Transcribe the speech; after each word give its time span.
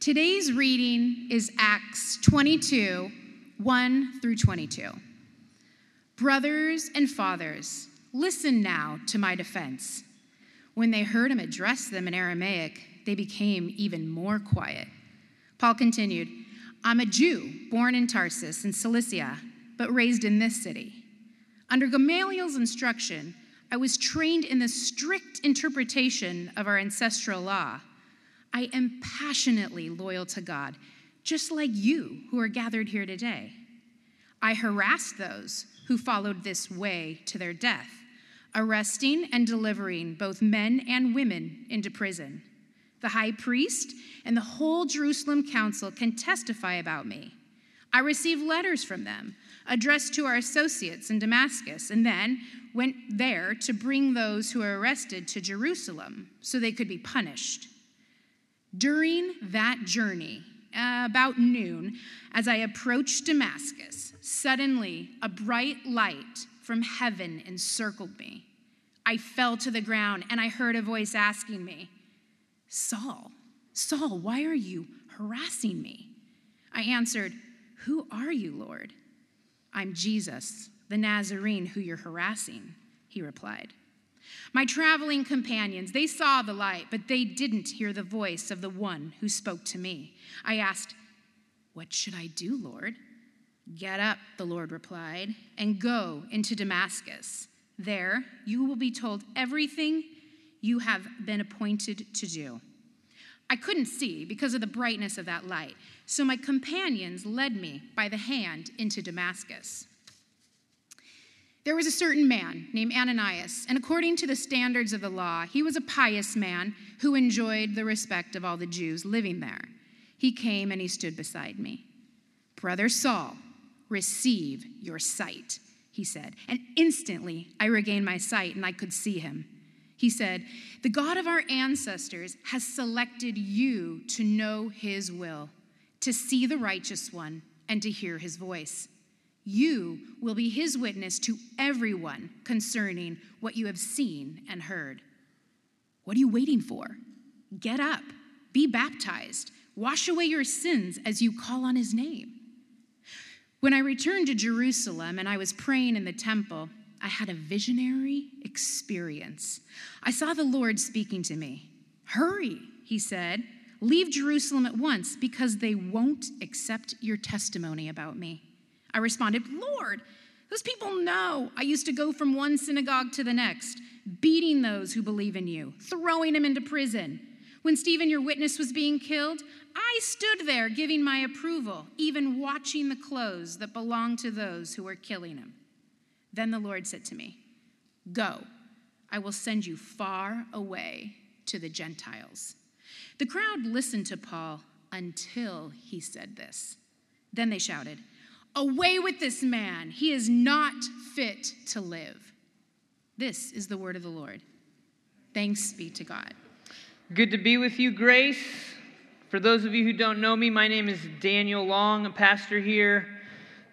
Today's 0.00 0.50
reading 0.50 1.26
is 1.30 1.52
Acts 1.58 2.16
22 2.22 3.12
1 3.58 4.20
through 4.22 4.36
22. 4.36 4.92
Brothers 6.16 6.88
and 6.94 7.06
fathers, 7.06 7.86
listen 8.14 8.62
now 8.62 8.98
to 9.08 9.18
my 9.18 9.34
defense. 9.34 10.02
When 10.72 10.90
they 10.90 11.02
heard 11.02 11.30
him 11.30 11.38
address 11.38 11.90
them 11.90 12.08
in 12.08 12.14
Aramaic, 12.14 12.80
they 13.04 13.14
became 13.14 13.74
even 13.76 14.08
more 14.08 14.38
quiet. 14.38 14.88
Paul 15.58 15.74
continued, 15.74 16.28
I'm 16.82 17.00
a 17.00 17.04
Jew 17.04 17.52
born 17.70 17.94
in 17.94 18.06
Tarsus 18.06 18.64
in 18.64 18.72
Cilicia, 18.72 19.36
but 19.76 19.92
raised 19.92 20.24
in 20.24 20.38
this 20.38 20.64
city. 20.64 20.94
Under 21.68 21.86
Gamaliel's 21.86 22.56
instruction, 22.56 23.34
I 23.70 23.76
was 23.76 23.98
trained 23.98 24.46
in 24.46 24.60
the 24.60 24.68
strict 24.68 25.40
interpretation 25.40 26.52
of 26.56 26.66
our 26.66 26.78
ancestral 26.78 27.42
law. 27.42 27.80
I 28.52 28.68
am 28.72 29.00
passionately 29.02 29.88
loyal 29.88 30.26
to 30.26 30.40
God, 30.40 30.76
just 31.22 31.50
like 31.50 31.70
you 31.72 32.22
who 32.30 32.40
are 32.40 32.48
gathered 32.48 32.88
here 32.88 33.06
today. 33.06 33.52
I 34.42 34.54
harassed 34.54 35.18
those 35.18 35.66
who 35.86 35.98
followed 35.98 36.42
this 36.42 36.70
way 36.70 37.20
to 37.26 37.38
their 37.38 37.52
death, 37.52 37.90
arresting 38.54 39.28
and 39.32 39.46
delivering 39.46 40.14
both 40.14 40.42
men 40.42 40.84
and 40.88 41.14
women 41.14 41.66
into 41.68 41.90
prison. 41.90 42.42
The 43.00 43.08
high 43.08 43.32
priest 43.32 43.94
and 44.24 44.36
the 44.36 44.42
whole 44.42 44.84
Jerusalem 44.84 45.46
council 45.50 45.90
can 45.90 46.16
testify 46.16 46.74
about 46.74 47.06
me. 47.06 47.34
I 47.92 48.00
received 48.00 48.42
letters 48.42 48.84
from 48.84 49.04
them 49.04 49.36
addressed 49.66 50.14
to 50.14 50.26
our 50.26 50.36
associates 50.36 51.10
in 51.10 51.18
Damascus, 51.18 51.90
and 51.90 52.04
then 52.04 52.40
went 52.74 52.96
there 53.08 53.54
to 53.54 53.72
bring 53.72 54.14
those 54.14 54.50
who 54.50 54.60
were 54.60 54.78
arrested 54.78 55.28
to 55.28 55.40
Jerusalem 55.40 56.28
so 56.40 56.58
they 56.58 56.72
could 56.72 56.88
be 56.88 56.98
punished. 56.98 57.68
During 58.76 59.34
that 59.42 59.78
journey, 59.84 60.42
uh, 60.74 61.02
about 61.04 61.38
noon, 61.38 61.96
as 62.32 62.46
I 62.46 62.56
approached 62.56 63.26
Damascus, 63.26 64.12
suddenly 64.20 65.10
a 65.22 65.28
bright 65.28 65.84
light 65.86 66.46
from 66.62 66.82
heaven 66.82 67.42
encircled 67.46 68.16
me. 68.18 68.44
I 69.04 69.16
fell 69.16 69.56
to 69.58 69.70
the 69.70 69.80
ground 69.80 70.24
and 70.30 70.40
I 70.40 70.48
heard 70.48 70.76
a 70.76 70.82
voice 70.82 71.14
asking 71.14 71.64
me, 71.64 71.90
Saul, 72.68 73.32
Saul, 73.72 74.18
why 74.18 74.44
are 74.44 74.54
you 74.54 74.86
harassing 75.16 75.82
me? 75.82 76.08
I 76.72 76.82
answered, 76.82 77.32
Who 77.86 78.06
are 78.12 78.30
you, 78.30 78.52
Lord? 78.52 78.92
I'm 79.74 79.94
Jesus, 79.94 80.70
the 80.88 80.98
Nazarene 80.98 81.66
who 81.66 81.80
you're 81.80 81.96
harassing, 81.96 82.74
he 83.08 83.22
replied. 83.22 83.72
My 84.52 84.64
traveling 84.64 85.24
companions, 85.24 85.92
they 85.92 86.06
saw 86.06 86.42
the 86.42 86.52
light, 86.52 86.86
but 86.90 87.08
they 87.08 87.24
didn't 87.24 87.68
hear 87.68 87.92
the 87.92 88.02
voice 88.02 88.50
of 88.50 88.60
the 88.60 88.70
one 88.70 89.12
who 89.20 89.28
spoke 89.28 89.64
to 89.66 89.78
me. 89.78 90.14
I 90.44 90.56
asked, 90.56 90.94
What 91.74 91.92
should 91.92 92.14
I 92.14 92.26
do, 92.26 92.60
Lord? 92.62 92.96
Get 93.78 94.00
up, 94.00 94.18
the 94.36 94.44
Lord 94.44 94.72
replied, 94.72 95.34
and 95.56 95.80
go 95.80 96.24
into 96.30 96.56
Damascus. 96.56 97.48
There 97.78 98.24
you 98.44 98.64
will 98.64 98.76
be 98.76 98.90
told 98.90 99.22
everything 99.36 100.04
you 100.60 100.80
have 100.80 101.06
been 101.24 101.40
appointed 101.40 102.06
to 102.14 102.26
do. 102.26 102.60
I 103.48 103.56
couldn't 103.56 103.86
see 103.86 104.24
because 104.24 104.54
of 104.54 104.60
the 104.60 104.66
brightness 104.66 105.18
of 105.18 105.26
that 105.26 105.46
light, 105.46 105.74
so 106.06 106.24
my 106.24 106.36
companions 106.36 107.26
led 107.26 107.56
me 107.56 107.82
by 107.96 108.08
the 108.08 108.16
hand 108.16 108.70
into 108.78 109.02
Damascus. 109.02 109.86
There 111.64 111.76
was 111.76 111.86
a 111.86 111.90
certain 111.90 112.26
man 112.26 112.68
named 112.72 112.92
Ananias, 112.94 113.66
and 113.68 113.76
according 113.76 114.16
to 114.16 114.26
the 114.26 114.36
standards 114.36 114.92
of 114.92 115.02
the 115.02 115.10
law, 115.10 115.44
he 115.44 115.62
was 115.62 115.76
a 115.76 115.82
pious 115.82 116.34
man 116.34 116.74
who 117.00 117.14
enjoyed 117.14 117.74
the 117.74 117.84
respect 117.84 118.34
of 118.34 118.44
all 118.44 118.56
the 118.56 118.66
Jews 118.66 119.04
living 119.04 119.40
there. 119.40 119.64
He 120.16 120.32
came 120.32 120.72
and 120.72 120.80
he 120.80 120.88
stood 120.88 121.16
beside 121.16 121.58
me. 121.58 121.84
Brother 122.56 122.88
Saul, 122.88 123.36
receive 123.88 124.64
your 124.80 124.98
sight, 124.98 125.58
he 125.90 126.04
said. 126.04 126.34
And 126.48 126.60
instantly 126.76 127.48
I 127.58 127.66
regained 127.66 128.04
my 128.04 128.16
sight 128.16 128.54
and 128.54 128.64
I 128.64 128.72
could 128.72 128.92
see 128.92 129.18
him. 129.18 129.46
He 129.96 130.08
said, 130.08 130.44
The 130.82 130.88
God 130.88 131.18
of 131.18 131.26
our 131.26 131.42
ancestors 131.50 132.36
has 132.44 132.66
selected 132.66 133.36
you 133.36 134.00
to 134.08 134.24
know 134.24 134.68
his 134.68 135.12
will, 135.12 135.50
to 136.00 136.12
see 136.12 136.46
the 136.46 136.56
righteous 136.56 137.12
one, 137.12 137.42
and 137.68 137.82
to 137.82 137.90
hear 137.90 138.16
his 138.16 138.36
voice. 138.36 138.88
You 139.44 139.98
will 140.20 140.34
be 140.34 140.48
his 140.50 140.76
witness 140.76 141.18
to 141.20 141.36
everyone 141.58 142.30
concerning 142.44 143.18
what 143.40 143.56
you 143.56 143.66
have 143.66 143.78
seen 143.78 144.42
and 144.48 144.62
heard. 144.62 145.00
What 146.04 146.16
are 146.16 146.20
you 146.20 146.28
waiting 146.28 146.60
for? 146.60 146.86
Get 147.58 147.80
up, 147.80 148.02
be 148.52 148.66
baptized, 148.66 149.50
wash 149.76 150.08
away 150.08 150.24
your 150.24 150.44
sins 150.44 150.98
as 151.04 151.22
you 151.22 151.38
call 151.38 151.64
on 151.64 151.76
his 151.76 151.94
name. 151.94 152.32
When 153.60 153.74
I 153.74 153.78
returned 153.78 154.26
to 154.28 154.34
Jerusalem 154.34 155.18
and 155.18 155.28
I 155.28 155.36
was 155.36 155.52
praying 155.52 155.96
in 155.96 156.04
the 156.04 156.12
temple, 156.12 156.68
I 157.02 157.08
had 157.08 157.28
a 157.28 157.34
visionary 157.34 158.28
experience. 158.44 159.60
I 160.02 160.10
saw 160.10 160.34
the 160.34 160.44
Lord 160.44 160.78
speaking 160.78 161.22
to 161.24 161.36
me. 161.36 161.70
Hurry, 162.04 162.60
he 162.84 162.98
said. 162.98 163.42
Leave 163.80 164.10
Jerusalem 164.10 164.66
at 164.66 164.76
once 164.76 165.16
because 165.16 165.58
they 165.58 165.74
won't 165.74 166.26
accept 166.42 166.94
your 167.00 167.16
testimony 167.16 167.88
about 167.88 168.16
me. 168.16 168.42
I 168.92 168.98
responded, 168.98 169.42
Lord, 169.52 170.00
those 170.50 170.62
people 170.62 170.94
know 170.96 171.50
I 171.56 171.62
used 171.62 171.86
to 171.86 171.92
go 171.92 172.12
from 172.12 172.34
one 172.34 172.58
synagogue 172.58 173.12
to 173.12 173.24
the 173.24 173.32
next, 173.32 173.80
beating 174.20 174.62
those 174.62 174.92
who 174.92 175.02
believe 175.02 175.36
in 175.36 175.46
you, 175.46 175.72
throwing 175.80 176.32
them 176.32 176.44
into 176.44 176.60
prison. 176.60 177.20
When 177.62 177.76
Stephen, 177.76 178.10
your 178.10 178.22
witness, 178.22 178.58
was 178.58 178.72
being 178.72 178.98
killed, 178.98 179.42
I 179.76 179.98
stood 180.02 180.46
there 180.46 180.68
giving 180.68 181.04
my 181.04 181.18
approval, 181.18 181.86
even 181.98 182.40
watching 182.40 182.88
the 182.88 182.96
clothes 182.96 183.58
that 183.58 183.72
belonged 183.72 184.18
to 184.20 184.30
those 184.30 184.74
who 184.74 184.82
were 184.82 184.96
killing 184.96 185.36
him. 185.36 185.54
Then 186.32 186.50
the 186.50 186.58
Lord 186.58 186.86
said 186.86 187.04
to 187.06 187.14
me, 187.14 187.38
Go, 188.12 188.44
I 189.12 189.18
will 189.18 189.32
send 189.32 189.66
you 189.66 189.76
far 189.76 190.46
away 190.52 191.14
to 191.46 191.58
the 191.58 191.68
Gentiles. 191.68 192.56
The 193.18 193.26
crowd 193.26 193.64
listened 193.64 194.06
to 194.06 194.16
Paul 194.16 194.62
until 194.90 195.70
he 195.70 196.00
said 196.00 196.36
this. 196.36 196.76
Then 197.32 197.50
they 197.50 197.58
shouted, 197.58 197.98
Away 198.56 198.98
with 198.98 199.20
this 199.20 199.42
man. 199.42 199.90
He 199.90 200.12
is 200.12 200.28
not 200.28 200.74
fit 201.14 201.52
to 201.68 201.80
live. 201.80 202.32
This 203.16 203.52
is 203.52 203.68
the 203.68 203.76
word 203.76 203.96
of 203.96 204.02
the 204.02 204.08
Lord. 204.08 204.40
Thanks 205.34 205.72
be 205.72 205.90
to 205.90 206.04
God. 206.04 206.34
Good 207.14 207.30
to 207.30 207.38
be 207.38 207.58
with 207.58 207.78
you, 207.78 207.92
Grace. 207.92 208.42
For 209.28 209.38
those 209.38 209.64
of 209.64 209.74
you 209.74 209.84
who 209.84 209.92
don't 209.92 210.20
know 210.20 210.34
me, 210.34 210.50
my 210.50 210.66
name 210.66 210.88
is 210.88 210.98
Daniel 211.20 211.64
Long, 211.64 212.06
a 212.06 212.10
pastor 212.10 212.58
here. 212.58 213.06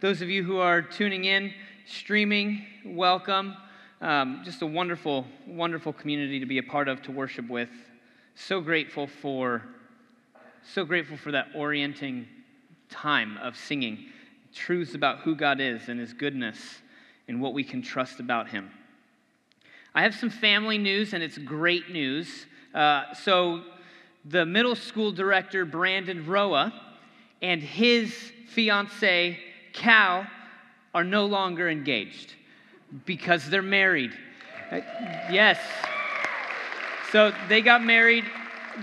Those 0.02 0.22
of 0.22 0.30
you 0.30 0.44
who 0.44 0.58
are 0.58 0.84
tuning 0.84 1.26
in, 1.26 1.52
streaming, 1.88 2.64
welcome. 2.86 3.56
Um, 4.02 4.42
just 4.46 4.62
a 4.62 4.68
wonderful, 4.68 5.26
wonderful 5.48 5.94
community 5.94 6.40
to 6.40 6.46
be 6.46 6.60
a 6.60 6.64
part 6.64 6.88
of, 6.88 7.02
to 7.04 7.12
worship 7.12 7.50
with. 7.50 7.70
So 8.36 8.62
grateful 8.62 9.08
for, 9.08 9.64
so 10.64 10.86
grateful 10.86 11.18
for 11.18 11.32
that 11.32 11.48
orienting 11.56 12.28
time 12.90 13.38
of 13.38 13.58
singing 13.58 14.06
truths 14.58 14.96
about 14.96 15.20
who 15.20 15.36
God 15.36 15.62
is 15.62 15.88
and 15.88 16.00
His 16.00 16.14
goodness 16.14 16.58
and 17.28 17.42
what 17.42 17.54
we 17.54 17.64
can 17.64 17.82
trust 17.82 18.20
about 18.20 18.50
Him. 18.50 18.72
I 19.98 20.04
have 20.04 20.14
some 20.14 20.30
family 20.30 20.78
news, 20.78 21.14
and 21.14 21.24
it's 21.24 21.38
great 21.38 21.90
news. 21.90 22.46
Uh, 22.74 23.14
so, 23.14 23.64
the 24.26 24.46
middle 24.46 24.76
school 24.76 25.12
director, 25.12 25.66
Brandon 25.66 26.26
Roa, 26.26 26.74
and 27.42 27.64
his 27.64 28.32
fiancee, 28.50 29.40
Cal, 29.74 30.28
are 30.94 31.04
no 31.04 31.26
longer 31.26 31.70
engaged 31.70 32.36
because 33.06 33.50
they're 33.50 33.62
married. 33.62 34.12
Uh, 34.72 34.82
yes. 35.32 35.60
So, 37.12 37.34
they 37.50 37.62
got 37.62 37.84
married. 37.84 38.26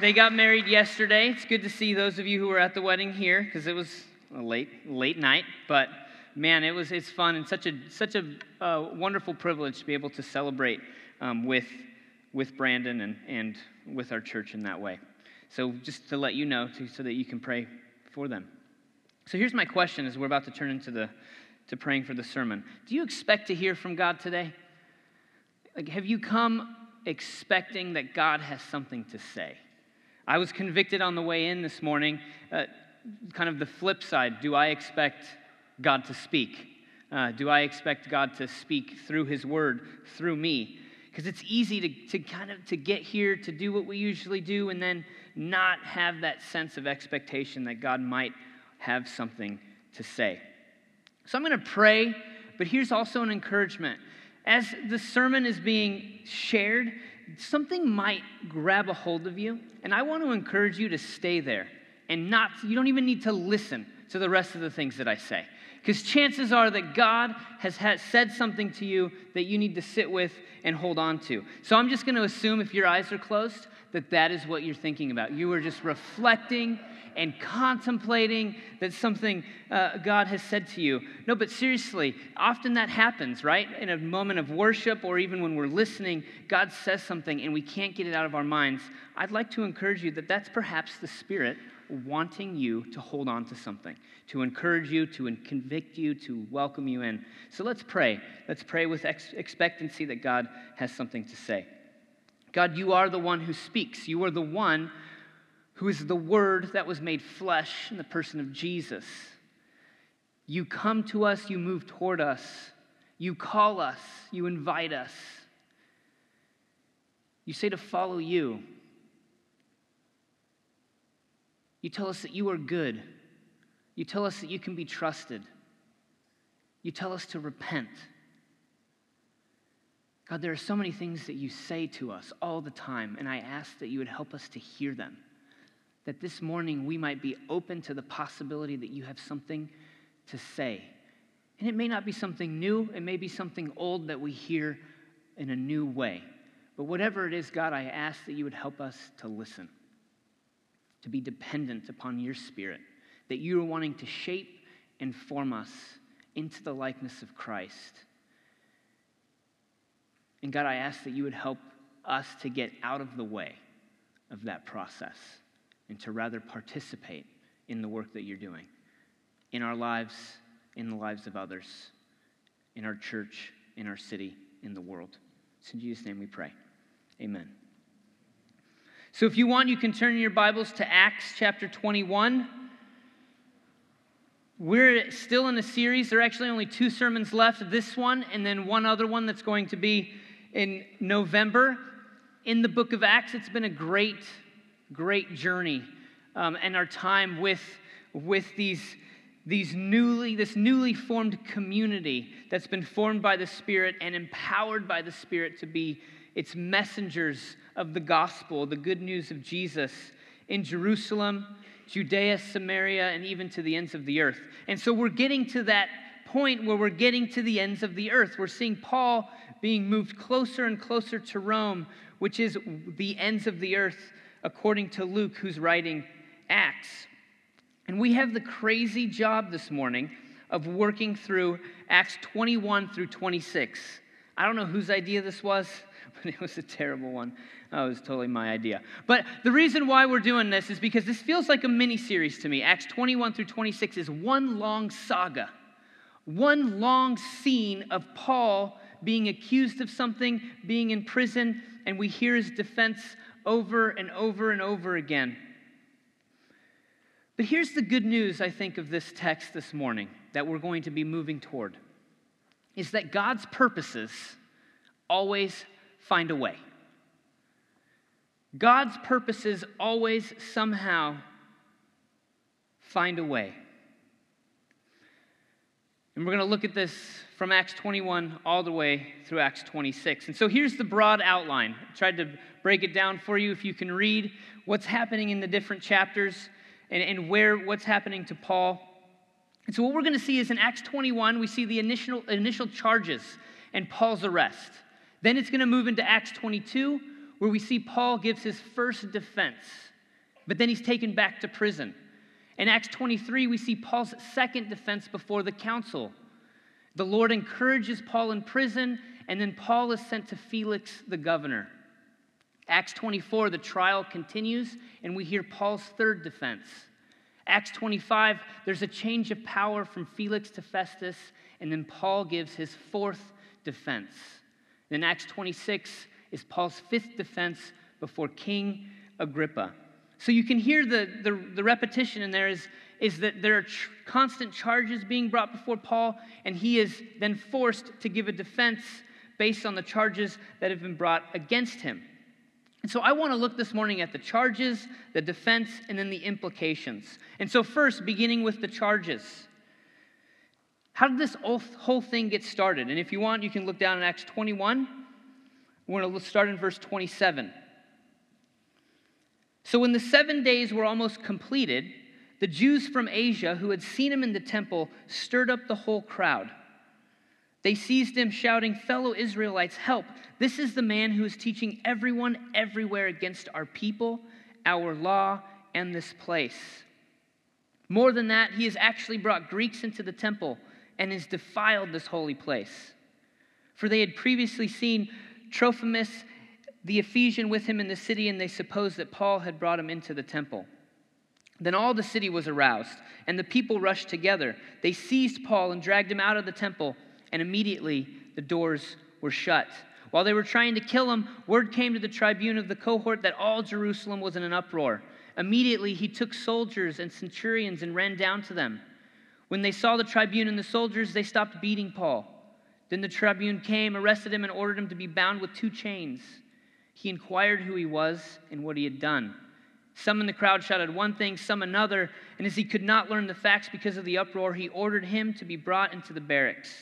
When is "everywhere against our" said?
372.55-373.65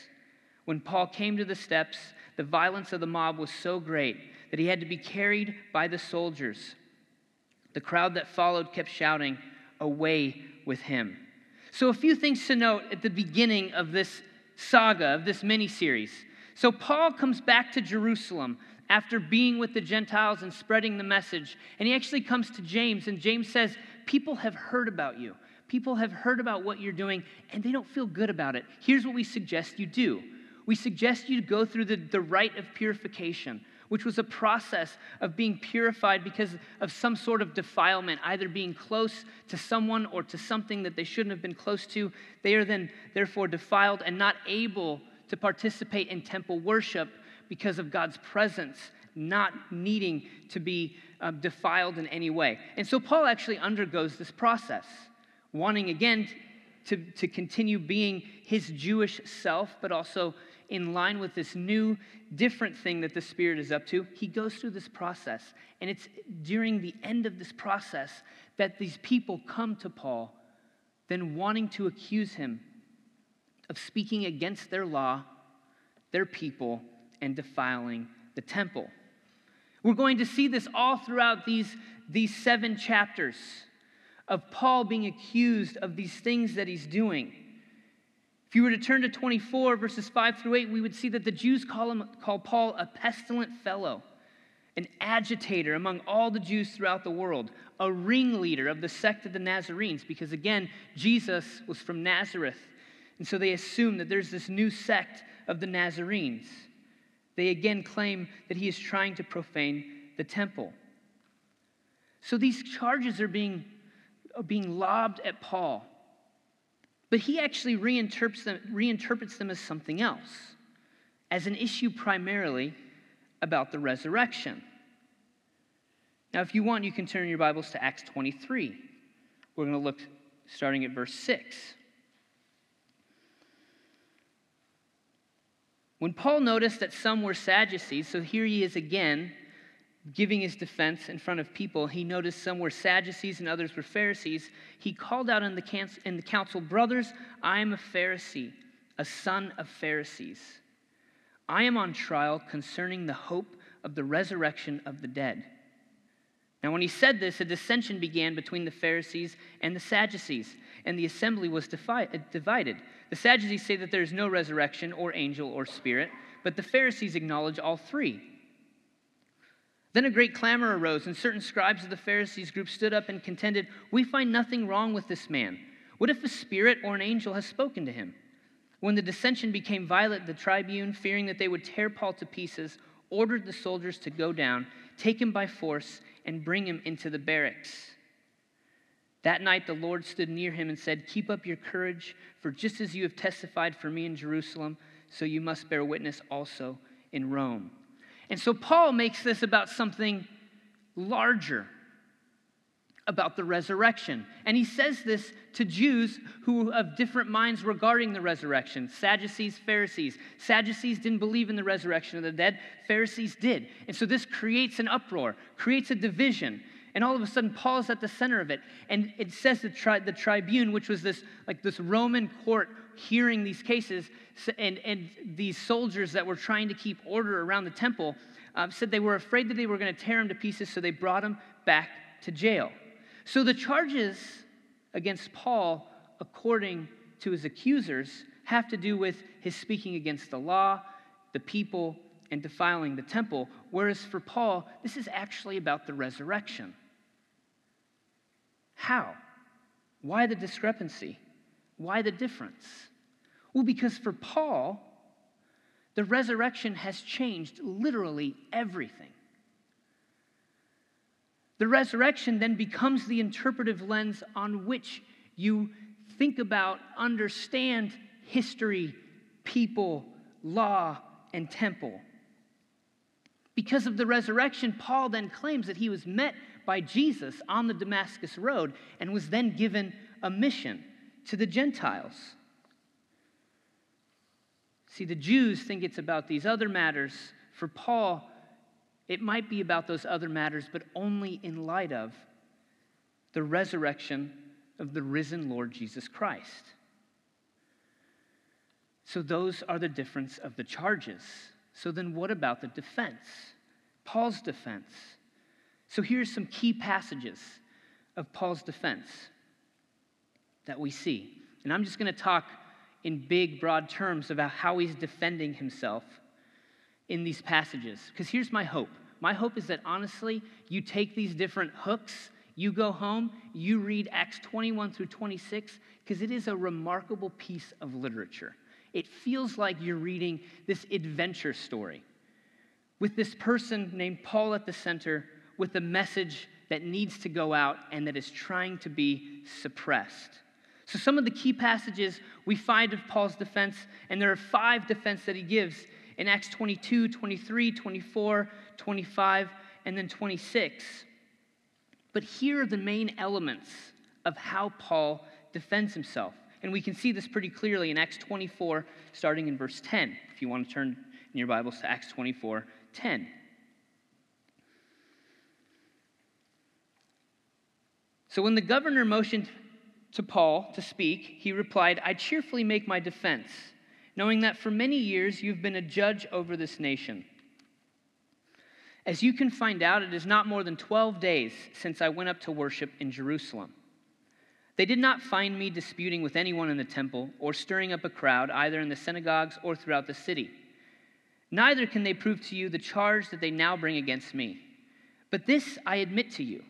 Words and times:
When 0.65 0.81
Paul 0.81 1.09
came 1.09 1.37
to 1.37 1.45
the 1.45 1.55
steps, 1.55 1.99
the 2.39 2.43
violence 2.43 2.95
of 2.95 3.01
the 3.01 3.07
mob 3.07 3.37
was 3.37 3.51
so 3.51 3.81
great 3.81 4.17
that 4.51 4.59
he 4.59 4.69
had 4.69 4.81
to 4.81 4.87
be 4.87 4.97
carried 4.97 5.57
by 5.75 5.89
the 5.89 5.99
soldiers. 5.99 6.75
The 7.75 7.83
crowd 7.83 8.15
that 8.15 8.29
followed 8.29 8.73
kept 8.73 8.89
shouting, 8.89 9.37
Away 9.79 10.41
with 10.65 10.81
him. 10.81 11.19
So, 11.73 11.89
a 11.89 11.95
few 11.95 12.15
things 12.15 12.47
to 12.49 12.55
note 12.55 12.83
at 12.93 13.01
the 13.01 13.09
beginning 13.09 13.73
of 13.73 13.93
this 13.93 14.21
saga, 14.57 15.15
of 15.15 15.25
this 15.25 15.43
mini 15.43 15.69
series. 15.69 16.13
So, 16.55 16.71
Paul 16.71 17.13
comes 17.13 17.41
back 17.41 17.73
to 17.73 17.81
Jerusalem 17.81 18.59
after 18.91 19.19
being 19.19 19.59
with 19.59 19.73
the 19.73 19.81
Gentiles 19.81 20.43
and 20.43 20.53
spreading 20.53 20.99
the 20.99 21.05
message. 21.05 21.57
And 21.79 21.89
he 21.89 21.95
actually 21.95 22.21
comes 22.21 22.51
to 22.51 22.63
James, 22.63 23.09
and 23.09 23.19
James 23.19 23.49
says, 23.49 23.75
People 24.05 24.35
have 24.35 24.55
heard 24.55 24.87
about 24.87 25.19
you. 25.19 25.35
People 25.67 25.95
have 25.95 26.13
heard 26.13 26.41
about 26.41 26.63
what 26.63 26.79
you're 26.79 26.93
doing, 26.93 27.25
and 27.51 27.63
they 27.63 27.73
don't 27.73 27.89
feel 27.89 28.05
good 28.05 28.29
about 28.29 28.55
it. 28.55 28.67
Here's 28.81 29.07
what 29.07 29.15
we 29.15 29.25
suggest 29.25 29.79
you 29.79 29.87
do 29.87 30.23
we 30.67 30.75
suggest 30.75 31.31
you 31.31 31.41
go 31.41 31.65
through 31.65 31.87
the, 31.87 31.97
the 31.97 32.21
rite 32.21 32.57
of 32.59 32.67
purification, 32.75 33.65
which 33.93 34.07
was 34.07 34.17
a 34.17 34.25
process 34.25 34.97
of 35.21 35.37
being 35.37 35.59
purified 35.59 36.25
because 36.25 36.57
of 36.81 36.91
some 36.91 37.15
sort 37.15 37.43
of 37.43 37.53
defilement, 37.53 38.19
either 38.25 38.49
being 38.49 38.73
close 38.73 39.27
to 39.47 39.59
someone 39.59 40.07
or 40.07 40.23
to 40.23 40.39
something 40.39 40.83
that 40.83 40.97
they 40.97 41.05
shouldn't 41.05 41.31
have 41.31 41.43
been 41.43 41.55
close 41.55 41.85
to. 41.85 42.11
They 42.43 42.55
are 42.55 42.65
then, 42.65 42.89
therefore, 43.13 43.49
defiled 43.49 44.03
and 44.07 44.17
not 44.17 44.37
able 44.47 45.03
to 45.29 45.37
participate 45.37 46.09
in 46.09 46.23
temple 46.23 46.59
worship 46.59 47.11
because 47.51 47.79
of 47.79 47.91
God's 47.91 48.17
presence, 48.17 48.79
not 49.15 49.53
needing 49.71 50.23
to 50.49 50.59
be 50.59 50.97
uh, 51.21 51.31
defiled 51.31 51.99
in 51.99 52.07
any 52.07 52.31
way. 52.31 52.59
And 52.79 52.87
so 52.87 52.99
Paul 52.99 53.27
actually 53.27 53.59
undergoes 53.59 54.17
this 54.17 54.31
process, 54.31 54.87
wanting 55.53 55.91
again 55.91 56.29
to, 56.87 56.97
to 56.97 57.29
continue 57.29 57.79
being 57.79 58.23
his 58.43 58.71
Jewish 58.71 59.21
self, 59.27 59.77
but 59.83 59.93
also 59.93 60.35
in 60.73 60.95
line 60.95 61.19
with 61.19 61.35
this 61.35 61.55
new, 61.55 61.99
different 62.35 62.75
thing 62.75 63.03
that 63.03 63.13
the 63.13 63.21
Spirit 63.21 63.59
is 63.59 63.71
up 63.71 63.87
to, 63.87 64.07
he 64.15 64.27
goes 64.27 64.55
through 64.55 64.71
this 64.71 64.89
process. 64.89 65.53
And 65.83 65.91
it's 65.91 66.09
during 66.41 66.81
the 66.81 66.95
end 67.03 67.27
of 67.27 67.39
this 67.39 67.53
process 67.53 68.11
that 68.57 68.79
these 68.79 68.99
people 69.03 69.39
come 69.47 69.77
to 69.77 69.91
Paul, 69.91 70.35
then 71.09 71.37
wanting 71.37 71.69
to 71.71 71.89
accuse 71.89 72.33
him 72.33 72.59
of 73.69 73.79
speaking 73.79 74.25
against 74.25 74.71
their 74.71 74.87
law, 74.87 75.25
their 76.11 76.25
people, 76.25 76.81
and 77.21 77.37
defiling 77.37 78.09
the 78.35 78.41
temple. 78.41 78.89
We're 79.83 79.93
going 79.93 80.19
to 80.19 80.27
see 80.27 80.49
this 80.49 80.67
all 80.73 80.97
throughout 80.97 81.45
these, 81.45 81.77
these 82.09 82.35
seven 82.35 82.79
chapters 82.79 83.37
of 84.27 84.51
Paul 84.51 84.85
being 84.85 85.05
accused 85.05 85.77
of 85.77 85.97
these 85.97 86.15
things 86.15 86.55
that 86.55 86.67
he's 86.67 86.87
doing. 86.87 87.35
If 88.53 88.57
you 88.57 88.65
were 88.65 88.71
to 88.71 88.77
turn 88.77 89.01
to 89.01 89.09
24, 89.09 89.77
verses 89.79 90.11
5 90.11 90.37
through 90.37 90.57
8, 90.57 90.69
we 90.69 90.83
would 90.83 90.95
see 90.95 91.09
that 91.09 91.25
the 91.25 91.33
Jews 91.33 91.65
call, 91.65 91.91
him, 91.91 92.05
call 92.21 92.39
Paul 92.39 92.77
a 92.77 92.85
pestilent 92.85 93.51
fellow, 93.65 94.03
an 94.77 94.87
agitator 95.01 95.73
among 95.73 96.01
all 96.07 96.31
the 96.31 96.39
Jews 96.39 96.77
throughout 96.77 97.03
the 97.03 97.11
world, 97.11 97.51
a 97.81 97.91
ringleader 97.91 98.69
of 98.69 98.83
the 98.83 98.91
sect 98.91 99.25
of 99.25 99.33
the 99.33 99.39
Nazarenes, 99.39 100.05
because 100.05 100.33
again, 100.33 100.69
Jesus 100.95 101.63
was 101.67 101.79
from 101.79 102.03
Nazareth. 102.03 102.59
And 103.19 103.27
so 103.27 103.39
they 103.39 103.53
assume 103.53 103.97
that 103.97 104.11
there's 104.11 104.31
this 104.31 104.51
new 104.51 104.69
sect 104.69 105.25
of 105.49 105.59
the 105.59 105.67
Nazarenes. 105.67 106.45
They 107.37 107.49
again 107.49 107.83
claim 107.83 108.29
that 108.49 108.59
he 108.59 108.69
is 108.69 108.79
trying 108.79 109.15
to 109.15 109.25
profane 109.25 109.87
the 110.19 110.25
temple. 110.25 110.75
So 112.21 112.37
these 112.37 112.63
charges 112.63 113.19
are 113.19 113.29
being, 113.29 113.65
are 114.37 114.43
being 114.43 114.79
lobbed 114.79 115.21
at 115.25 115.41
Paul. 115.41 115.87
But 117.13 117.21
he 117.21 117.39
actually 117.39 117.77
reinterprets 117.77 118.43
them, 118.43 118.59
reinterprets 118.73 119.37
them 119.37 119.51
as 119.51 119.61
something 119.61 120.01
else, 120.01 120.55
as 121.31 121.47
an 121.47 121.55
issue 121.55 121.91
primarily 121.91 122.73
about 123.43 123.71
the 123.71 123.79
resurrection. 123.79 124.63
Now, 126.33 126.41
if 126.41 126.55
you 126.55 126.63
want, 126.63 126.85
you 126.85 126.91
can 126.91 127.05
turn 127.05 127.29
your 127.29 127.37
Bibles 127.37 127.71
to 127.73 127.85
Acts 127.85 128.03
23. 128.05 128.79
We're 129.55 129.65
going 129.67 129.77
to 129.77 129.79
look 129.79 129.99
starting 130.47 130.87
at 130.87 130.93
verse 130.93 131.13
6. 131.13 131.55
When 135.99 136.15
Paul 136.15 136.41
noticed 136.41 136.81
that 136.81 136.95
some 136.95 137.23
were 137.23 137.35
Sadducees, 137.35 138.09
so 138.09 138.23
here 138.23 138.47
he 138.47 138.65
is 138.65 138.75
again 138.75 139.35
giving 140.15 140.41
his 140.41 140.57
defense 140.57 141.09
in 141.09 141.19
front 141.19 141.39
of 141.39 141.55
people, 141.55 141.87
he 141.87 142.03
noticed 142.03 142.43
some 142.43 142.59
were 142.59 142.71
Sadducees 142.71 143.39
and 143.39 143.49
others 143.49 143.77
were 143.77 143.83
Pharisees. 143.83 144.51
He 144.79 144.93
called 144.93 145.31
out 145.31 145.43
in 145.43 145.55
the, 145.55 145.89
in 146.05 146.17
the 146.17 146.23
council, 146.23 146.61
Brothers, 146.61 147.13
I 147.43 147.61
am 147.61 147.73
a 147.73 147.77
Pharisee, 147.77 148.53
a 148.99 149.05
son 149.05 149.53
of 149.59 149.69
Pharisees. 149.69 150.41
I 151.49 151.63
am 151.65 151.77
on 151.77 151.93
trial 151.93 152.43
concerning 152.51 153.07
the 153.07 153.13
hope 153.13 153.57
of 153.85 153.95
the 153.95 154.05
resurrection 154.05 154.81
of 154.87 155.01
the 155.01 155.09
dead. 155.09 155.45
Now, 156.65 156.73
when 156.73 156.83
he 156.83 156.89
said 156.89 157.19
this, 157.19 157.41
a 157.41 157.45
dissension 157.45 157.99
began 157.99 158.35
between 158.35 158.65
the 158.65 158.71
Pharisees 158.71 159.37
and 159.61 159.75
the 159.75 159.81
Sadducees, 159.81 160.57
and 160.85 160.99
the 160.99 161.07
assembly 161.07 161.49
was 161.49 161.69
divided. 161.69 162.77
The 163.11 163.17
Sadducees 163.17 163.67
say 163.67 163.77
that 163.77 163.91
there 163.91 164.03
is 164.03 164.13
no 164.13 164.29
resurrection 164.29 164.93
or 164.93 165.15
angel 165.15 165.49
or 165.51 165.67
spirit, 165.67 166.11
but 166.45 166.57
the 166.57 166.63
Pharisees 166.63 167.17
acknowledge 167.17 167.59
all 167.59 167.77
three. 167.77 168.32
Then 169.93 170.05
a 170.07 170.11
great 170.11 170.35
clamor 170.35 170.79
arose, 170.79 171.07
and 171.07 171.17
certain 171.17 171.41
scribes 171.41 171.85
of 171.85 171.91
the 171.91 171.97
Pharisees 171.97 172.51
group 172.51 172.69
stood 172.69 172.95
up 172.95 173.09
and 173.09 173.23
contended, 173.23 173.69
We 173.91 174.05
find 174.05 174.33
nothing 174.33 174.67
wrong 174.67 174.95
with 174.95 175.07
this 175.07 175.29
man. 175.29 175.59
What 175.99 176.11
if 176.11 176.25
a 176.25 176.29
spirit 176.29 176.79
or 176.83 176.95
an 176.95 177.03
angel 177.03 177.35
has 177.35 177.45
spoken 177.45 177.85
to 177.87 177.93
him? 177.93 178.15
When 178.81 178.95
the 178.95 179.03
dissension 179.03 179.53
became 179.53 179.87
violent, 179.87 180.27
the 180.27 180.35
tribune, 180.35 180.93
fearing 180.93 181.27
that 181.27 181.39
they 181.39 181.47
would 181.47 181.65
tear 181.65 181.91
Paul 181.91 182.15
to 182.15 182.27
pieces, 182.27 182.79
ordered 183.11 183.45
the 183.45 183.53
soldiers 183.53 183.99
to 183.99 184.11
go 184.11 184.33
down, 184.33 184.67
take 184.97 185.21
him 185.21 185.31
by 185.31 185.47
force, 185.47 186.01
and 186.25 186.45
bring 186.45 186.67
him 186.67 186.81
into 186.85 187.11
the 187.11 187.19
barracks. 187.19 187.91
That 189.23 189.43
night 189.43 189.67
the 189.67 189.75
Lord 189.75 190.05
stood 190.05 190.29
near 190.29 190.51
him 190.51 190.69
and 190.69 190.79
said, 190.79 191.07
Keep 191.07 191.31
up 191.31 191.47
your 191.47 191.57
courage, 191.57 192.17
for 192.41 192.51
just 192.51 192.81
as 192.81 192.95
you 192.95 193.03
have 193.05 193.15
testified 193.15 193.77
for 193.77 193.91
me 193.91 194.07
in 194.07 194.17
Jerusalem, 194.17 194.77
so 195.11 195.25
you 195.25 195.41
must 195.41 195.69
bear 195.69 195.85
witness 195.85 196.21
also 196.31 196.79
in 197.13 197.31
Rome. 197.31 197.71
And 198.33 198.41
so 198.41 198.55
Paul 198.55 198.93
makes 198.93 199.23
this 199.23 199.43
about 199.43 199.69
something 199.69 200.27
larger 200.97 201.67
about 203.07 203.37
the 203.37 203.45
resurrection. 203.45 204.25
And 204.47 204.57
he 204.57 204.65
says 204.65 205.03
this 205.05 205.31
to 205.53 205.67
Jews 205.67 206.19
who 206.45 206.71
have 206.71 206.97
different 206.97 207.29
minds 207.29 207.63
regarding 207.63 208.15
the 208.15 208.23
resurrection 208.23 208.89
Sadducees, 208.89 209.59
Pharisees. 209.59 210.17
Sadducees 210.39 210.99
didn't 210.99 211.19
believe 211.19 211.51
in 211.51 211.57
the 211.57 211.63
resurrection 211.63 212.17
of 212.17 212.25
the 212.25 212.33
dead, 212.33 212.59
Pharisees 212.89 213.37
did. 213.39 213.67
And 213.87 213.95
so 213.95 214.07
this 214.07 214.25
creates 214.25 214.79
an 214.79 214.89
uproar, 214.89 215.37
creates 215.59 215.91
a 215.91 215.95
division. 215.95 216.63
And 216.95 217.03
all 217.03 217.17
of 217.17 217.23
a 217.23 217.27
sudden, 217.27 217.51
Paul's 217.55 217.89
at 217.89 218.01
the 218.01 218.09
center 218.09 218.41
of 218.41 218.51
it. 218.51 218.61
And 218.89 219.13
it 219.17 219.33
says 219.33 219.63
the, 219.63 219.71
tri- 219.71 220.01
the 220.01 220.13
tribune, 220.13 220.73
which 220.73 220.89
was 220.89 221.03
this 221.03 221.23
like 221.47 221.63
this 221.63 221.81
Roman 221.81 222.31
court 222.45 222.69
hearing 222.97 223.43
these 223.43 223.63
cases, 223.63 224.11
and, 224.59 224.79
and 224.79 225.09
these 225.35 225.57
soldiers 225.57 226.13
that 226.13 226.27
were 226.27 226.37
trying 226.37 226.69
to 226.69 226.75
keep 226.75 226.99
order 227.07 227.43
around 227.43 227.65
the 227.65 227.71
temple, 227.71 228.15
um, 228.55 228.71
said 228.71 228.91
they 228.91 229.01
were 229.01 229.15
afraid 229.15 229.49
that 229.49 229.55
they 229.55 229.67
were 229.67 229.79
going 229.79 229.95
to 229.95 230.01
tear 230.01 230.21
him 230.21 230.29
to 230.29 230.35
pieces, 230.35 230.69
so 230.69 230.81
they 230.81 230.91
brought 230.91 231.25
him 231.25 231.39
back 231.65 231.89
to 232.23 232.31
jail. 232.31 232.71
So 233.25 233.43
the 233.43 233.55
charges 233.55 234.19
against 234.93 235.33
Paul, 235.33 235.91
according 236.21 236.89
to 237.21 237.31
his 237.31 237.47
accusers, 237.47 238.25
have 238.45 238.69
to 238.69 238.77
do 238.77 238.99
with 238.99 239.17
his 239.41 239.57
speaking 239.57 239.95
against 239.95 240.31
the 240.31 240.39
law, 240.39 240.83
the 241.33 241.41
people, 241.41 241.97
and 242.31 242.43
defiling 242.43 242.97
the 242.97 243.03
temple. 243.03 243.49
Whereas 243.71 244.05
for 244.05 244.21
Paul, 244.21 244.69
this 244.83 244.97
is 244.97 245.09
actually 245.13 245.57
about 245.57 245.87
the 245.87 245.95
resurrection. 245.95 246.75
How? 248.83 249.15
Why 250.01 250.27
the 250.27 250.35
discrepancy? 250.35 251.17
Why 251.77 252.03
the 252.03 252.11
difference? 252.11 252.67
Well, 253.55 253.63
because 253.63 253.97
for 253.97 254.13
Paul, 254.13 254.83
the 255.95 256.03
resurrection 256.03 256.75
has 256.75 257.01
changed 257.01 257.61
literally 257.63 258.35
everything. 258.53 259.13
The 261.59 261.69
resurrection 261.69 262.41
then 262.41 262.57
becomes 262.57 263.07
the 263.07 263.21
interpretive 263.21 263.83
lens 263.83 264.25
on 264.35 264.67
which 264.67 265.01
you 265.37 265.71
think 266.19 266.41
about, 266.41 266.81
understand 266.99 267.93
history, 268.27 268.97
people, 269.45 270.05
law, 270.43 270.99
and 271.33 271.49
temple. 271.49 272.01
Because 273.55 273.87
of 273.87 273.97
the 273.97 274.07
resurrection, 274.07 274.75
Paul 274.77 275.09
then 275.09 275.31
claims 275.31 275.69
that 275.69 275.77
he 275.77 275.89
was 275.89 276.05
met 276.05 276.35
by 276.65 276.81
Jesus 276.81 277.41
on 277.49 277.67
the 277.67 277.75
Damascus 277.75 278.39
Road 278.39 278.73
and 279.01 279.13
was 279.13 279.29
then 279.29 279.57
given 279.57 279.93
a 280.23 280.31
mission 280.31 280.85
to 281.27 281.37
the 281.37 281.47
Gentiles. 281.47 282.15
See, 284.89 285.05
the 285.05 285.15
Jews 285.15 285.63
think 285.63 285.83
it's 285.83 285.99
about 285.99 286.29
these 286.29 286.45
other 286.45 286.69
matters. 286.69 287.15
For 287.55 287.69
Paul, 287.69 288.29
it 289.09 289.21
might 289.21 289.49
be 289.49 289.61
about 289.61 289.87
those 289.87 290.05
other 290.05 290.29
matters, 290.29 290.65
but 290.71 290.83
only 290.95 291.41
in 291.43 291.67
light 291.67 291.93
of 291.93 292.13
the 293.33 293.43
resurrection 293.43 294.33
of 294.79 294.93
the 294.93 295.03
risen 295.03 295.49
Lord 295.49 295.73
Jesus 295.73 296.09
Christ. 296.09 296.65
So, 299.05 299.23
those 299.23 299.63
are 299.69 299.79
the 299.79 299.89
difference 299.89 300.39
of 300.39 300.57
the 300.57 300.65
charges. 300.65 301.23
So, 301.73 301.91
then 301.91 302.15
what 302.15 302.31
about 302.31 302.61
the 302.61 302.69
defense? 302.69 303.27
Paul's 304.05 304.41
defense. 304.41 304.91
So, 305.93 306.01
here's 306.01 306.33
some 306.33 306.47
key 306.47 306.73
passages 306.73 307.39
of 308.17 308.33
Paul's 308.33 308.63
defense 308.63 309.09
that 310.65 310.81
we 310.81 310.91
see. 310.91 311.43
And 311.65 311.73
I'm 311.73 311.85
just 311.85 311.99
going 311.99 312.11
to 312.11 312.19
talk 312.19 312.47
in 313.05 313.19
big, 313.29 313.61
broad 313.61 313.91
terms 313.91 314.31
about 314.31 314.53
how 314.53 314.79
he's 314.79 314.95
defending 314.95 315.53
himself 315.53 316.03
in 317.11 317.25
these 317.25 317.43
passages. 317.43 318.01
Because 318.09 318.31
here's 318.31 318.51
my 318.51 318.65
hope 318.65 318.89
my 319.21 319.35
hope 319.35 319.59
is 319.59 319.67
that 319.67 319.81
honestly, 319.85 320.41
you 320.69 320.81
take 320.81 321.15
these 321.15 321.35
different 321.35 321.71
hooks, 321.75 322.31
you 322.55 322.73
go 322.73 322.91
home, 322.91 323.31
you 323.53 323.79
read 323.79 324.09
Acts 324.13 324.39
21 324.43 324.93
through 324.93 325.07
26, 325.07 325.79
because 326.03 326.23
it 326.23 326.31
is 326.31 326.49
a 326.49 326.57
remarkable 326.57 327.31
piece 327.37 327.75
of 327.83 327.95
literature. 327.95 328.57
It 328.95 329.07
feels 329.07 329.59
like 329.59 329.77
you're 329.79 329.97
reading 329.97 330.41
this 330.67 330.87
adventure 330.91 331.53
story 331.53 332.03
with 332.99 333.15
this 333.15 333.35
person 333.35 333.91
named 333.93 334.23
Paul 334.25 334.55
at 334.55 334.65
the 334.65 334.73
center, 334.73 335.27
with 335.63 335.77
a 335.77 335.81
message 335.81 336.49
that 336.71 336.83
needs 336.83 337.17
to 337.19 337.29
go 337.29 337.55
out 337.55 337.77
and 337.93 338.05
that 338.09 338.17
is 338.17 338.29
trying 338.29 338.77
to 338.79 338.89
be 338.89 339.45
suppressed. 339.63 340.31
So, 340.87 340.99
some 340.99 341.19
of 341.19 341.25
the 341.25 341.31
key 341.31 341.53
passages 341.53 342.19
we 342.47 342.57
find 342.57 342.93
of 342.93 342.99
Paul's 343.07 343.37
defense, 343.37 343.77
and 344.11 344.21
there 344.21 344.33
are 344.33 344.37
five 344.37 344.89
defense 344.89 345.25
that 345.25 345.37
he 345.37 345.43
gives 345.43 345.77
in 346.19 346.27
Acts 346.27 346.49
22, 346.49 347.07
23, 347.11 347.71
24, 347.71 348.49
25, 348.77 349.51
and 349.85 349.97
then 349.97 350.09
26. 350.09 350.83
But 352.13 352.25
here 352.25 352.63
are 352.63 352.67
the 352.67 352.77
main 352.77 353.15
elements 353.19 353.71
of 354.25 354.37
how 354.37 354.73
Paul 354.81 355.25
defends 355.53 355.95
himself. 355.95 356.35
And 356.65 356.73
we 356.73 356.81
can 356.81 356.97
see 356.97 357.13
this 357.13 357.29
pretty 357.29 357.51
clearly 357.51 357.93
in 357.93 357.99
Acts 357.99 358.17
24, 358.17 358.85
starting 359.13 359.47
in 359.47 359.57
verse 359.57 359.81
10, 359.85 360.17
if 360.35 360.43
you 360.43 360.49
want 360.49 360.67
to 360.67 360.75
turn 360.75 360.97
in 361.33 361.39
your 361.39 361.47
Bibles 361.47 361.79
to 361.83 361.89
Acts 361.89 362.11
24, 362.11 362.67
10. 362.95 363.29
So 368.33 368.41
when 368.41 368.55
the 368.55 368.63
governor 368.63 369.05
motioned 369.05 369.51
to 370.13 370.23
Paul 370.23 370.73
to 370.73 370.81
speak, 370.81 371.37
he 371.39 371.53
replied, 371.53 372.01
I 372.03 372.15
cheerfully 372.15 372.65
make 372.65 372.89
my 372.89 372.99
defense 372.99 373.51
knowing 374.17 374.41
that 374.41 374.57
for 374.57 374.71
many 374.71 374.97
years 374.97 375.43
you've 375.43 375.61
been 375.61 375.77
a 375.77 375.83
judge 375.83 376.27
over 376.33 376.57
this 376.57 376.81
nation. 376.81 377.27
As 379.05 379.23
you 379.23 379.35
can 379.35 379.51
find 379.51 379.83
out, 379.83 380.03
it 380.03 380.15
is 380.15 380.25
not 380.25 380.47
more 380.47 380.65
than 380.65 380.77
12 380.77 381.21
days 381.21 381.53
since 381.75 382.01
I 382.01 382.09
went 382.09 382.31
up 382.31 382.41
to 382.41 382.53
worship 382.53 382.91
in 383.01 383.11
Jerusalem. 383.11 383.75
They 384.79 384.87
did 384.87 384.99
not 384.99 385.21
find 385.21 385.59
me 385.59 385.69
disputing 385.69 386.23
with 386.23 386.35
anyone 386.35 386.71
in 386.71 386.79
the 386.79 386.85
temple 386.85 387.29
or 387.39 387.53
stirring 387.53 387.93
up 387.93 388.05
a 388.05 388.09
crowd, 388.09 388.51
either 388.51 388.81
in 388.81 388.89
the 388.89 388.97
synagogues 388.97 389.59
or 389.63 389.77
throughout 389.77 390.07
the 390.07 390.15
city. 390.15 390.51
Neither 391.51 391.87
can 391.87 392.03
they 392.03 392.15
prove 392.15 392.41
to 392.47 392.57
you 392.57 392.71
the 392.71 392.79
charge 392.79 393.29
that 393.29 393.43
they 393.43 393.51
now 393.51 393.77
bring 393.77 393.99
against 393.99 394.35
me. 394.35 394.59
But 395.31 395.47
this 395.47 395.79
I 395.85 395.97
admit 395.97 396.33
to 396.33 396.43
you 396.43 396.65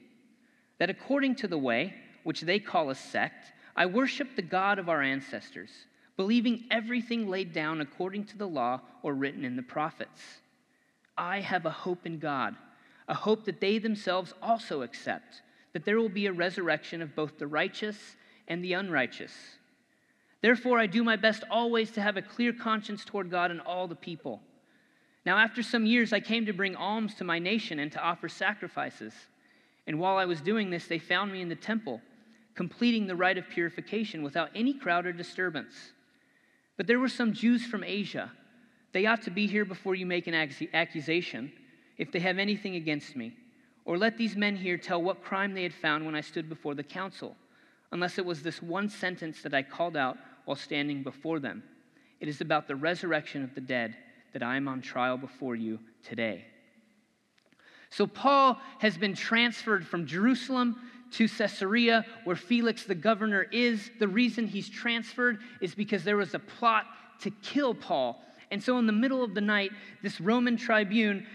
that 0.83 0.91
according 0.91 1.37
to 1.37 1.47
the 1.47 1.57
way, 1.57 1.95
which 2.25 2.41
they 2.41 2.59
call 2.59 2.91
a 2.91 2.95
sect, 2.97 3.53
I 3.77 3.87
worship 3.87 4.35
the 4.35 4.43
God 4.43 4.81
of 4.81 4.89
our 4.89 5.01
ancestors 5.01 5.71
believing 6.17 6.65
everything 6.73 7.29
laid 7.29 7.53
down 7.53 7.81
according 7.81 8.25
to 8.25 8.37
the 8.37 8.49
law 8.49 8.81
or 9.05 9.15
written 9.15 9.45
in 9.45 9.55
the 9.55 9.63
prophets. 9.63 10.21
I 11.17 11.39
have 11.39 11.67
a 11.67 11.71
hope 11.71 12.05
in 12.05 12.19
God, 12.19 12.57
a 13.07 13.15
hope 13.15 13.45
that 13.45 13.61
they 13.61 13.79
themselves 13.79 14.35
also 14.43 14.83
accept, 14.83 15.43
that 15.73 15.85
there 15.85 16.01
will 16.01 16.09
be 16.09 16.27
a 16.27 16.33
resurrection 16.33 17.01
of 17.01 17.15
both 17.15 17.39
the 17.39 17.47
righteous 17.47 18.17
and 18.49 18.65
the 18.65 18.73
unrighteous. 18.73 19.33
Therefore, 20.41 20.81
I 20.81 20.89
do 20.89 21.05
my 21.05 21.15
best 21.15 21.45
always 21.49 21.93
to 21.93 22.03
have 22.03 22.17
a 22.17 22.23
clear 22.23 22.53
conscience 22.53 23.05
toward 23.05 23.31
God 23.31 23.53
and 23.53 23.61
all 23.61 23.87
the 23.87 23.95
people. 23.95 24.43
Now, 25.25 25.39
after 25.39 25.63
some 25.63 25.87
years, 25.87 26.13
I 26.13 26.19
came 26.19 26.45
to 26.47 26.53
bring 26.53 26.75
alms 26.75 27.15
to 27.15 27.25
my 27.25 27.39
nation 27.39 27.79
and 27.79 27.93
to 27.93 28.03
offer 28.03 28.29
sacrifices. 28.29 29.13
And 29.87 29.99
while 29.99 30.17
I 30.17 30.25
was 30.25 30.41
doing 30.41 30.71
this, 30.71 30.87
they 30.87 30.99
found 30.99 31.33
me 31.33 31.41
in 31.41 31.49
the 31.49 31.57
temple, 31.57 32.01
completing 32.55 33.07
the 33.07 33.17
rite 33.17 33.39
of 33.39 33.49
purification 33.49 34.23
without 34.23 34.51
any 34.55 34.75
crowd 34.75 35.07
or 35.07 35.13
disturbance. 35.13 35.93
But 36.77 36.87
there 36.87 37.01
were 37.01 37.09
some 37.09 37.33
Jews 37.33 37.67
from 37.67 37.85
Asia. 37.85 38.31
They 38.93 39.07
ought 39.07 39.23
to 39.23 39.31
be 39.31 39.47
here 39.47 39.65
before 39.65 39.95
you 39.95 40.07
make 40.07 40.27
an 40.27 40.35
accusation, 40.35 41.53
if 41.99 42.13
they 42.13 42.21
have 42.21 42.39
anything 42.39 42.77
against 42.77 43.17
me. 43.17 43.33
Or 43.85 43.99
let 43.99 44.17
these 44.17 44.37
men 44.37 44.57
here 44.57 44.79
tell 44.79 45.03
what 45.03 45.25
crime 45.25 45.55
they 45.55 45.65
had 45.65 45.75
found 45.75 46.07
when 46.07 46.15
I 46.15 46.21
stood 46.21 46.49
before 46.49 46.75
the 46.75 46.83
council, 46.85 47.37
unless 47.91 48.19
it 48.19 48.25
was 48.25 48.43
this 48.43 48.63
one 48.63 48.89
sentence 48.89 49.43
that 49.43 49.55
I 49.55 49.63
called 49.63 49.97
out 49.97 50.19
while 50.45 50.57
standing 50.57 51.03
before 51.03 51.41
them. 51.41 51.63
It 52.21 52.29
is 52.29 52.41
about 52.41 52.69
the 52.69 52.77
resurrection 52.77 53.43
of 53.43 53.55
the 53.55 53.61
dead 53.61 53.97
that 54.33 54.43
I 54.43 54.57
am 54.57 54.69
on 54.69 54.81
trial 54.81 55.17
before 55.17 55.57
you 55.57 55.81
today. 56.05 56.45
So, 57.93 58.07
Paul 58.07 58.59
has 58.79 58.97
been 58.97 59.15
transferred 59.15 59.87
from 59.87 60.07
Jerusalem 60.07 60.77
to 61.13 61.29
Caesarea, 61.29 62.07
where 62.25 62.37
Felix 62.37 62.85
the 62.85 62.95
governor 62.95 63.47
is. 63.53 63.91
The 63.99 64.09
reason 64.09 64.47
he's 64.47 64.71
transferred 64.71 65.41
is 65.61 65.75
because 65.75 66.03
there 66.03 66.17
was 66.17 66.33
a 66.33 66.39
plot 66.39 66.87
to 67.21 67.31
kill 67.43 67.75
Paul. 67.75 68.25
And 68.51 68.63
so, 68.63 68.79
in 68.79 68.87
the 68.87 68.93
middle 68.93 69.23
of 69.23 69.35
the 69.35 69.43
night, 69.43 69.73
this 70.03 70.23
Roman 70.23 70.57
tribune, 70.57 71.27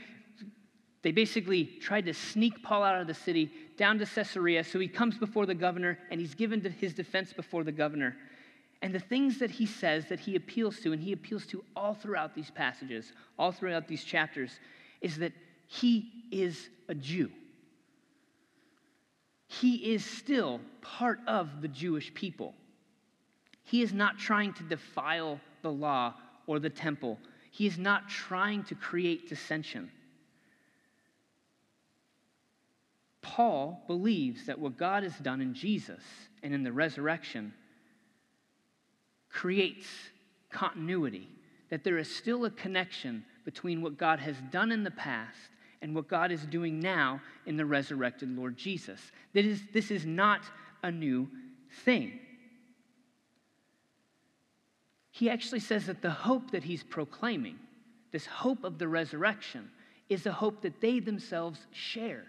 they 1.03 1.11
basically 1.11 1.65
tried 1.65 2.05
to 2.05 2.13
sneak 2.13 2.63
Paul 2.63 2.83
out 2.83 2.99
of 2.99 3.05
the 3.05 3.13
city 3.13 3.51
down 3.77 3.99
to 3.99 4.05
Caesarea. 4.05 4.63
So 4.63 4.79
he 4.79 4.87
comes 4.87 5.17
before 5.17 5.45
the 5.45 5.53
governor 5.53 5.99
and 6.09 6.19
he's 6.19 6.33
given 6.33 6.59
his 6.79 6.93
defense 6.93 7.33
before 7.33 7.63
the 7.63 7.71
governor. 7.71 8.17
And 8.81 8.93
the 8.93 8.99
things 8.99 9.39
that 9.39 9.51
he 9.51 9.65
says 9.65 10.09
that 10.09 10.19
he 10.19 10.35
appeals 10.35 10.79
to, 10.79 10.91
and 10.91 11.01
he 11.01 11.13
appeals 11.13 11.45
to 11.47 11.63
all 11.75 11.93
throughout 11.93 12.35
these 12.35 12.51
passages, 12.51 13.13
all 13.37 13.51
throughout 13.51 13.87
these 13.87 14.03
chapters, 14.03 14.59
is 15.01 15.17
that 15.17 15.33
he 15.67 16.11
is 16.31 16.69
a 16.87 16.95
Jew 16.95 17.29
he 19.47 19.93
is 19.93 20.05
still 20.05 20.59
part 20.81 21.19
of 21.25 21.61
the 21.61 21.67
Jewish 21.67 22.13
people. 22.13 22.53
He 23.63 23.81
is 23.81 23.93
not 23.93 24.17
trying 24.17 24.53
to 24.53 24.63
defile 24.63 25.39
the 25.61 25.71
law 25.71 26.15
or 26.45 26.59
the 26.59 26.69
temple, 26.69 27.19
he 27.51 27.65
is 27.65 27.77
not 27.77 28.07
trying 28.07 28.63
to 28.65 28.75
create 28.75 29.27
dissension. 29.27 29.91
Paul 33.21 33.83
believes 33.87 34.45
that 34.45 34.57
what 34.57 34.77
God 34.77 35.03
has 35.03 35.17
done 35.17 35.41
in 35.41 35.53
Jesus 35.53 36.01
and 36.41 36.53
in 36.53 36.63
the 36.63 36.71
resurrection 36.71 37.53
creates 39.29 39.87
continuity, 40.49 41.27
that 41.69 41.83
there 41.83 41.97
is 41.97 42.15
still 42.15 42.45
a 42.45 42.51
connection 42.51 43.25
between 43.43 43.81
what 43.81 43.97
God 43.97 44.19
has 44.19 44.37
done 44.51 44.71
in 44.71 44.83
the 44.83 44.91
past 44.91 45.49
and 45.81 45.95
what 45.95 46.07
God 46.07 46.31
is 46.31 46.45
doing 46.45 46.79
now 46.79 47.21
in 47.45 47.57
the 47.57 47.65
resurrected 47.65 48.35
Lord 48.35 48.57
Jesus. 48.57 48.99
That 49.33 49.45
is, 49.45 49.61
this 49.73 49.91
is 49.91 50.05
not 50.05 50.41
a 50.83 50.91
new 50.91 51.27
thing. 51.83 52.19
He 55.11 55.29
actually 55.29 55.61
says 55.61 55.87
that 55.87 56.01
the 56.01 56.11
hope 56.11 56.51
that 56.51 56.63
he's 56.63 56.83
proclaiming, 56.83 57.57
this 58.11 58.25
hope 58.25 58.63
of 58.63 58.77
the 58.77 58.87
resurrection, 58.87 59.69
is 60.09 60.25
a 60.25 60.31
hope 60.31 60.61
that 60.61 60.79
they 60.79 60.99
themselves 60.99 61.65
share. 61.71 62.25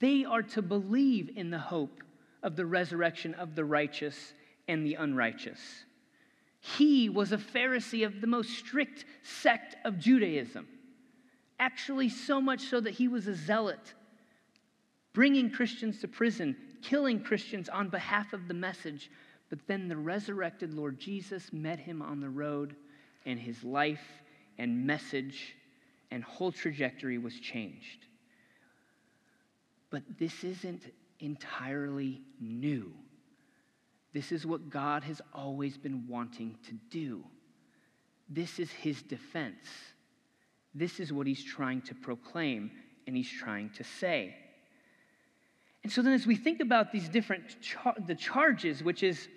They 0.00 0.24
are 0.24 0.42
to 0.42 0.62
believe 0.62 1.30
in 1.36 1.50
the 1.50 1.58
hope 1.58 2.02
of 2.42 2.56
the 2.56 2.66
resurrection 2.66 3.34
of 3.34 3.54
the 3.54 3.64
righteous 3.64 4.32
and 4.68 4.86
the 4.86 4.94
unrighteous. 4.94 5.60
He 6.60 7.08
was 7.08 7.32
a 7.32 7.38
Pharisee 7.38 8.04
of 8.04 8.20
the 8.20 8.26
most 8.26 8.50
strict 8.50 9.04
sect 9.22 9.76
of 9.84 9.98
Judaism. 9.98 10.66
Actually, 11.58 12.08
so 12.08 12.40
much 12.40 12.60
so 12.60 12.80
that 12.80 12.94
he 12.94 13.08
was 13.08 13.26
a 13.26 13.34
zealot, 13.34 13.94
bringing 15.12 15.50
Christians 15.50 16.00
to 16.00 16.08
prison, 16.08 16.56
killing 16.82 17.20
Christians 17.20 17.68
on 17.68 17.88
behalf 17.88 18.32
of 18.32 18.46
the 18.46 18.54
message. 18.54 19.10
But 19.50 19.66
then 19.66 19.88
the 19.88 19.96
resurrected 19.96 20.74
Lord 20.74 20.98
Jesus 20.98 21.52
met 21.52 21.78
him 21.78 22.02
on 22.02 22.20
the 22.20 22.28
road, 22.28 22.76
and 23.26 23.38
his 23.38 23.64
life 23.64 24.06
and 24.58 24.86
message 24.86 25.56
and 26.10 26.22
whole 26.22 26.52
trajectory 26.52 27.18
was 27.18 27.38
changed. 27.40 28.06
But 29.90 30.02
this 30.18 30.44
isn't 30.44 30.92
entirely 31.20 32.22
new. 32.40 32.92
This 34.12 34.32
is 34.32 34.46
what 34.46 34.70
God 34.70 35.02
has 35.04 35.20
always 35.34 35.76
been 35.76 36.06
wanting 36.08 36.56
to 36.66 36.72
do. 36.90 37.24
This 38.28 38.58
is 38.58 38.70
his 38.70 39.02
defense. 39.02 39.66
This 40.74 41.00
is 41.00 41.12
what 41.12 41.26
he's 41.26 41.42
trying 41.42 41.82
to 41.82 41.94
proclaim 41.94 42.70
and 43.06 43.16
he's 43.16 43.30
trying 43.30 43.70
to 43.70 43.84
say. 43.84 44.36
And 45.82 45.92
so 45.92 46.02
then 46.02 46.12
as 46.12 46.26
we 46.26 46.36
think 46.36 46.60
about 46.60 46.92
these 46.92 47.08
different 47.08 47.60
char- 47.60 47.96
the 48.06 48.14
charges 48.14 48.82
which 48.82 49.02
is 49.02 49.28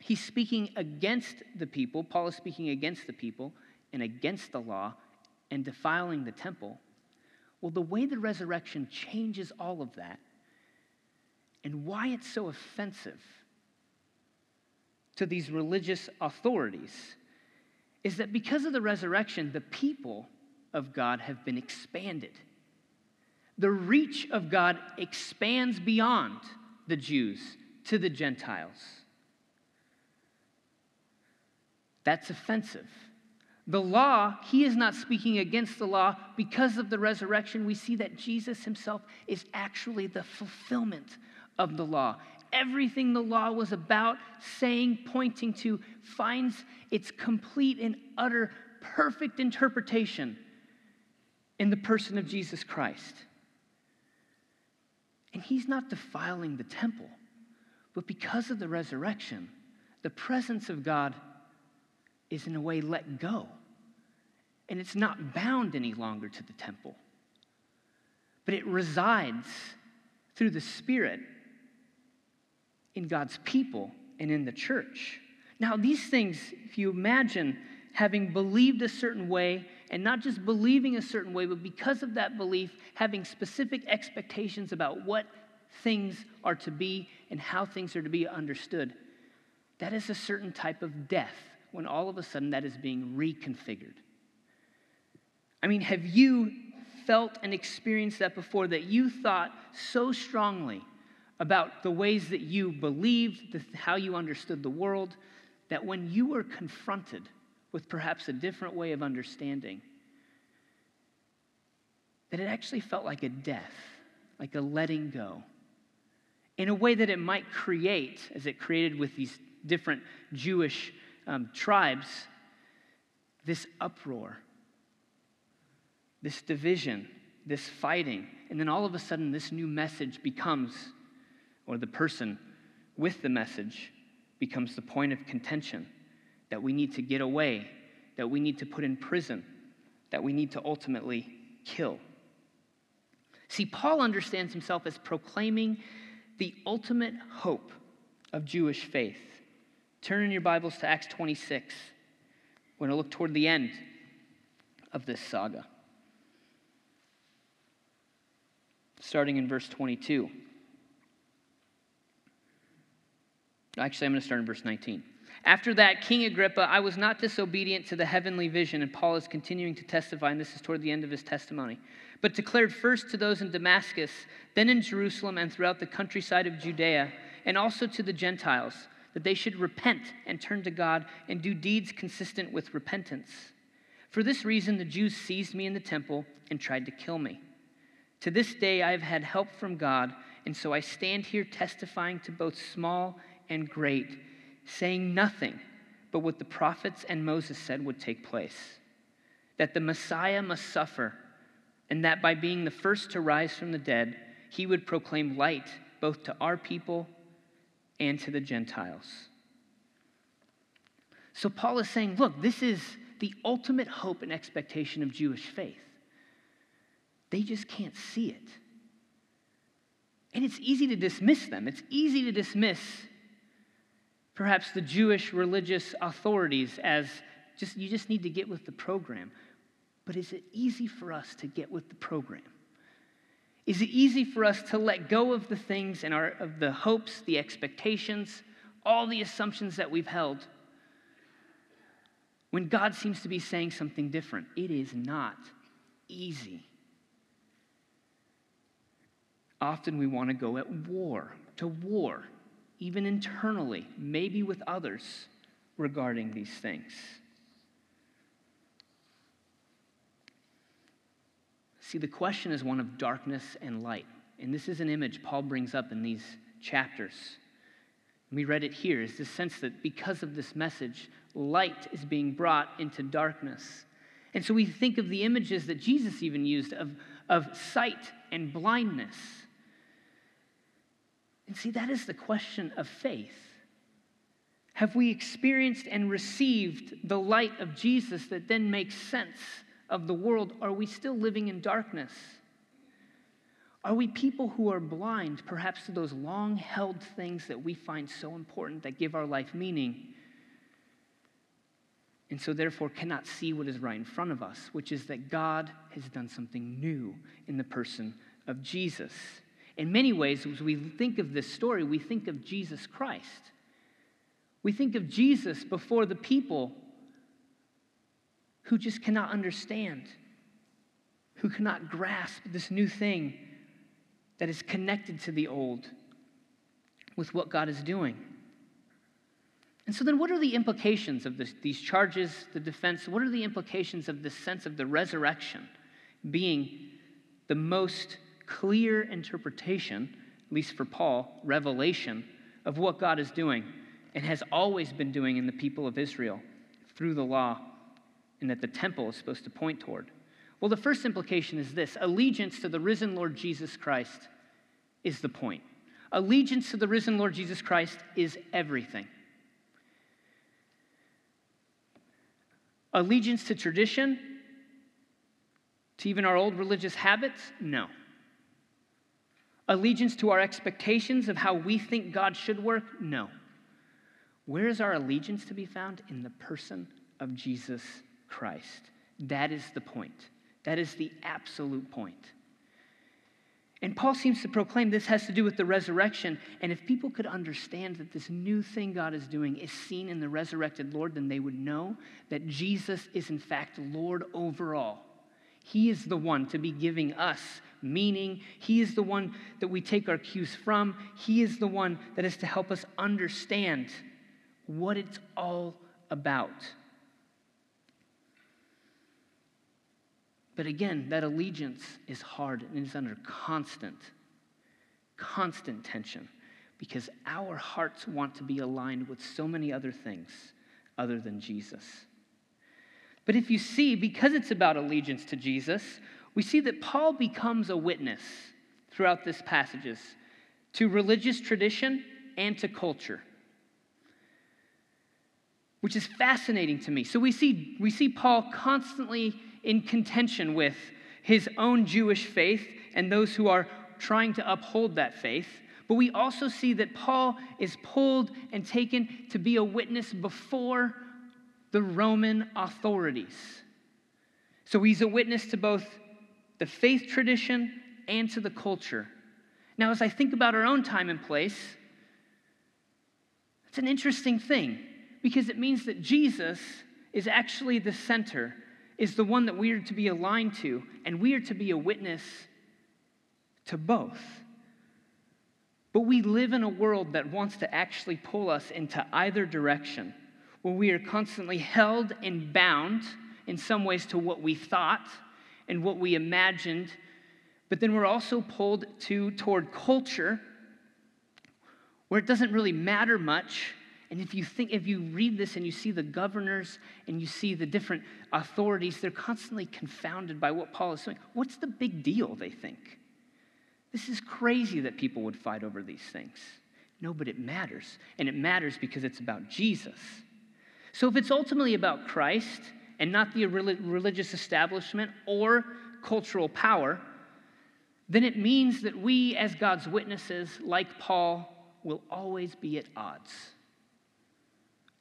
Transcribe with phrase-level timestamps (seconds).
[0.00, 3.52] he's speaking against the people, Paul is speaking against the people
[3.92, 4.94] and against the law
[5.50, 6.78] and defiling the temple.
[7.60, 10.18] Well, the way the resurrection changes all of that
[11.64, 13.20] and why it's so offensive
[15.16, 17.16] to these religious authorities
[18.02, 20.28] is that because of the resurrection, the people
[20.72, 22.32] of God have been expanded.
[23.58, 26.38] The reach of God expands beyond
[26.86, 28.76] the Jews to the Gentiles.
[32.04, 32.88] That's offensive.
[33.68, 36.16] The law, he is not speaking against the law.
[36.36, 41.18] Because of the resurrection, we see that Jesus himself is actually the fulfillment
[41.58, 42.16] of the law.
[42.52, 44.16] Everything the law was about,
[44.58, 50.36] saying, pointing to, finds its complete and utter perfect interpretation
[51.62, 53.14] in the person of Jesus Christ.
[55.32, 57.08] And he's not defiling the temple,
[57.94, 59.48] but because of the resurrection,
[60.02, 61.14] the presence of God
[62.30, 63.46] is in a way let go.
[64.68, 66.96] And it's not bound any longer to the temple,
[68.44, 69.46] but it resides
[70.34, 71.20] through the Spirit
[72.96, 75.20] in God's people and in the church.
[75.60, 77.56] Now, these things, if you imagine
[77.92, 82.14] having believed a certain way, and not just believing a certain way, but because of
[82.14, 85.26] that belief, having specific expectations about what
[85.82, 88.94] things are to be and how things are to be understood,
[89.78, 91.34] that is a certain type of death
[91.72, 93.94] when all of a sudden that is being reconfigured.
[95.62, 96.50] I mean, have you
[97.06, 100.82] felt and experienced that before that you thought so strongly
[101.38, 105.16] about the ways that you believed, the, how you understood the world,
[105.68, 107.28] that when you were confronted
[107.72, 109.80] with perhaps a different way of understanding,
[112.30, 113.72] that it actually felt like a death,
[114.38, 115.42] like a letting go,
[116.58, 120.92] in a way that it might create, as it created with these different Jewish
[121.26, 122.06] um, tribes,
[123.44, 124.38] this uproar,
[126.20, 127.08] this division,
[127.46, 128.26] this fighting.
[128.50, 130.72] And then all of a sudden, this new message becomes
[131.66, 132.38] or the person
[132.96, 133.92] with the message
[134.38, 135.86] becomes the point of contention
[136.52, 137.66] that we need to get away,
[138.18, 139.42] that we need to put in prison,
[140.10, 141.26] that we need to ultimately
[141.64, 141.98] kill.
[143.48, 145.78] See, Paul understands himself as proclaiming
[146.36, 147.72] the ultimate hope
[148.34, 149.16] of Jewish faith.
[150.02, 151.74] Turn in your Bibles to Acts 26.
[152.78, 153.70] We're going to look toward the end
[154.92, 155.64] of this saga.
[159.00, 160.28] Starting in verse 22.
[163.78, 165.02] Actually, I'm going to start in verse 19.
[165.44, 169.26] After that, King Agrippa, I was not disobedient to the heavenly vision, and Paul is
[169.26, 171.80] continuing to testify, and this is toward the end of his testimony,
[172.20, 174.12] but declared first to those in Damascus,
[174.54, 177.12] then in Jerusalem, and throughout the countryside of Judea,
[177.44, 181.54] and also to the Gentiles, that they should repent and turn to God and do
[181.54, 183.30] deeds consistent with repentance.
[184.10, 187.40] For this reason, the Jews seized me in the temple and tried to kill me.
[188.20, 190.14] To this day, I have had help from God,
[190.46, 194.18] and so I stand here testifying to both small and great,
[194.64, 195.60] saying nothing
[196.10, 198.78] but what the prophets and Moses said would take place
[199.58, 201.14] that the Messiah must suffer,
[201.90, 204.16] and that by being the first to rise from the dead,
[204.50, 205.68] he would proclaim light
[206.00, 207.06] both to our people
[208.00, 209.06] and to the Gentiles.
[211.32, 212.80] So Paul is saying, look, this is
[213.20, 215.76] the ultimate hope and expectation of Jewish faith.
[217.30, 218.48] They just can't see it.
[220.34, 221.68] And it's easy to dismiss them.
[221.68, 222.80] It's easy to dismiss
[224.34, 227.08] perhaps the Jewish religious authorities as
[227.58, 229.30] just you just need to get with the program.
[230.04, 232.42] But is it easy for us to get with the program?
[233.66, 236.72] Is it easy for us to let go of the things and our, of the
[236.72, 238.42] hopes, the expectations,
[238.84, 240.44] all the assumptions that we've held
[242.50, 244.46] when God seems to be saying something different?
[244.56, 245.36] It is not
[246.08, 246.66] easy.
[249.60, 252.24] Often we want to go at war, to war,
[252.82, 255.28] even internally, maybe with others
[255.76, 256.92] regarding these things.
[261.78, 264.06] See, the question is one of darkness and light.
[264.40, 266.24] And this is an image Paul brings up in these
[266.60, 267.12] chapters.
[268.32, 272.32] We read it here is the sense that because of this message, light is being
[272.32, 273.84] brought into darkness.
[274.34, 276.90] And so we think of the images that Jesus even used of,
[277.28, 279.14] of sight and blindness.
[281.52, 283.36] And see, that is the question of faith.
[284.72, 289.36] Have we experienced and received the light of Jesus that then makes sense
[289.90, 292.10] of the world, are we still living in darkness?
[293.84, 298.08] Are we people who are blind, perhaps to those long held things that we find
[298.08, 300.14] so important that give our life meaning?
[302.30, 305.28] And so, therefore, cannot see what is right in front of us, which is that
[305.28, 307.14] God has done something new
[307.46, 308.14] in the person
[308.46, 309.12] of Jesus.
[309.76, 313.50] In many ways, as we think of this story, we think of Jesus Christ.
[314.62, 316.72] We think of Jesus before the people
[318.62, 320.04] who just cannot understand,
[321.36, 323.34] who cannot grasp this new thing
[324.38, 325.88] that is connected to the old
[327.16, 328.16] with what God is doing.
[329.86, 333.08] And so, then what are the implications of this, these charges, the defense?
[333.08, 335.68] What are the implications of this sense of the resurrection
[336.30, 336.90] being
[337.48, 340.14] the most clear interpretation,
[340.46, 342.24] at least for Paul, revelation
[342.64, 343.64] of what God is doing
[344.14, 346.40] and has always been doing in the people of Israel
[346.96, 347.58] through the law
[348.40, 350.10] and that the temple is supposed to point toward?
[350.60, 354.28] Well, the first implication is this allegiance to the risen Lord Jesus Christ
[355.02, 355.62] is the point.
[356.12, 359.08] Allegiance to the risen Lord Jesus Christ is everything.
[362.92, 364.18] Allegiance to tradition,
[365.96, 367.40] to even our old religious habits?
[367.60, 367.86] No.
[369.68, 372.84] Allegiance to our expectations of how we think God should work?
[373.00, 373.28] No.
[374.46, 376.02] Where is our allegiance to be found?
[376.08, 376.88] In the person
[377.20, 377.82] of Jesus
[378.28, 378.90] Christ.
[379.20, 380.30] That is the point.
[380.64, 382.32] That is the absolute point.
[383.82, 386.38] And Paul seems to proclaim this has to do with the resurrection.
[386.60, 390.20] And if people could understand that this new thing God is doing is seen in
[390.20, 391.96] the resurrected Lord, then they would know
[392.30, 395.04] that Jesus is, in fact, Lord over all.
[395.64, 397.40] He is the one to be giving us
[397.82, 398.40] meaning.
[398.60, 400.96] He is the one that we take our cues from.
[401.16, 403.88] He is the one that is to help us understand
[404.66, 405.74] what it's all
[406.10, 406.50] about.
[410.54, 413.98] But again, that allegiance is hard and is under constant,
[415.16, 416.28] constant tension
[416.78, 420.30] because our hearts want to be aligned with so many other things
[420.98, 421.84] other than Jesus.
[423.24, 426.00] But if you see, because it's about allegiance to Jesus,
[426.34, 428.20] we see that Paul becomes a witness
[428.90, 429.98] throughout this passages
[430.74, 432.04] to religious tradition
[432.36, 433.20] and to culture
[435.80, 440.76] which is fascinating to me so we see we see paul constantly in contention with
[441.22, 443.68] his own Jewish faith and those who are
[443.98, 445.46] trying to uphold that faith.
[445.88, 450.94] But we also see that Paul is pulled and taken to be a witness before
[451.70, 453.62] the Roman authorities.
[454.64, 455.86] So he's a witness to both
[456.62, 457.72] the faith tradition
[458.06, 459.08] and to the culture.
[459.78, 461.58] Now, as I think about our own time and place,
[463.66, 464.78] it's an interesting thing
[465.24, 466.60] because it means that Jesus
[467.12, 468.54] is actually the center
[468.96, 471.72] is the one that we are to be aligned to, and we are to be
[471.72, 472.22] a witness
[473.66, 474.22] to both.
[475.92, 480.14] But we live in a world that wants to actually pull us into either direction,
[480.62, 483.02] where we are constantly held and bound
[483.48, 485.08] in some ways to what we thought
[485.68, 486.90] and what we imagined,
[487.68, 490.40] but then we're also pulled to toward culture
[492.08, 493.74] where it doesn't really matter much
[494.12, 497.26] and if you think, if you read this and you see the governors and you
[497.26, 501.16] see the different authorities, they're constantly confounded by what Paul is saying.
[501.32, 502.98] What's the big deal, they think?
[503.90, 506.36] This is crazy that people would fight over these things.
[507.00, 507.96] No, but it matters.
[508.18, 509.98] And it matters because it's about Jesus.
[510.92, 512.60] So if it's ultimately about Christ
[513.02, 515.64] and not the religious establishment or
[516.04, 517.00] cultural power,
[518.08, 523.32] then it means that we, as God's witnesses, like Paul, will always be at odds.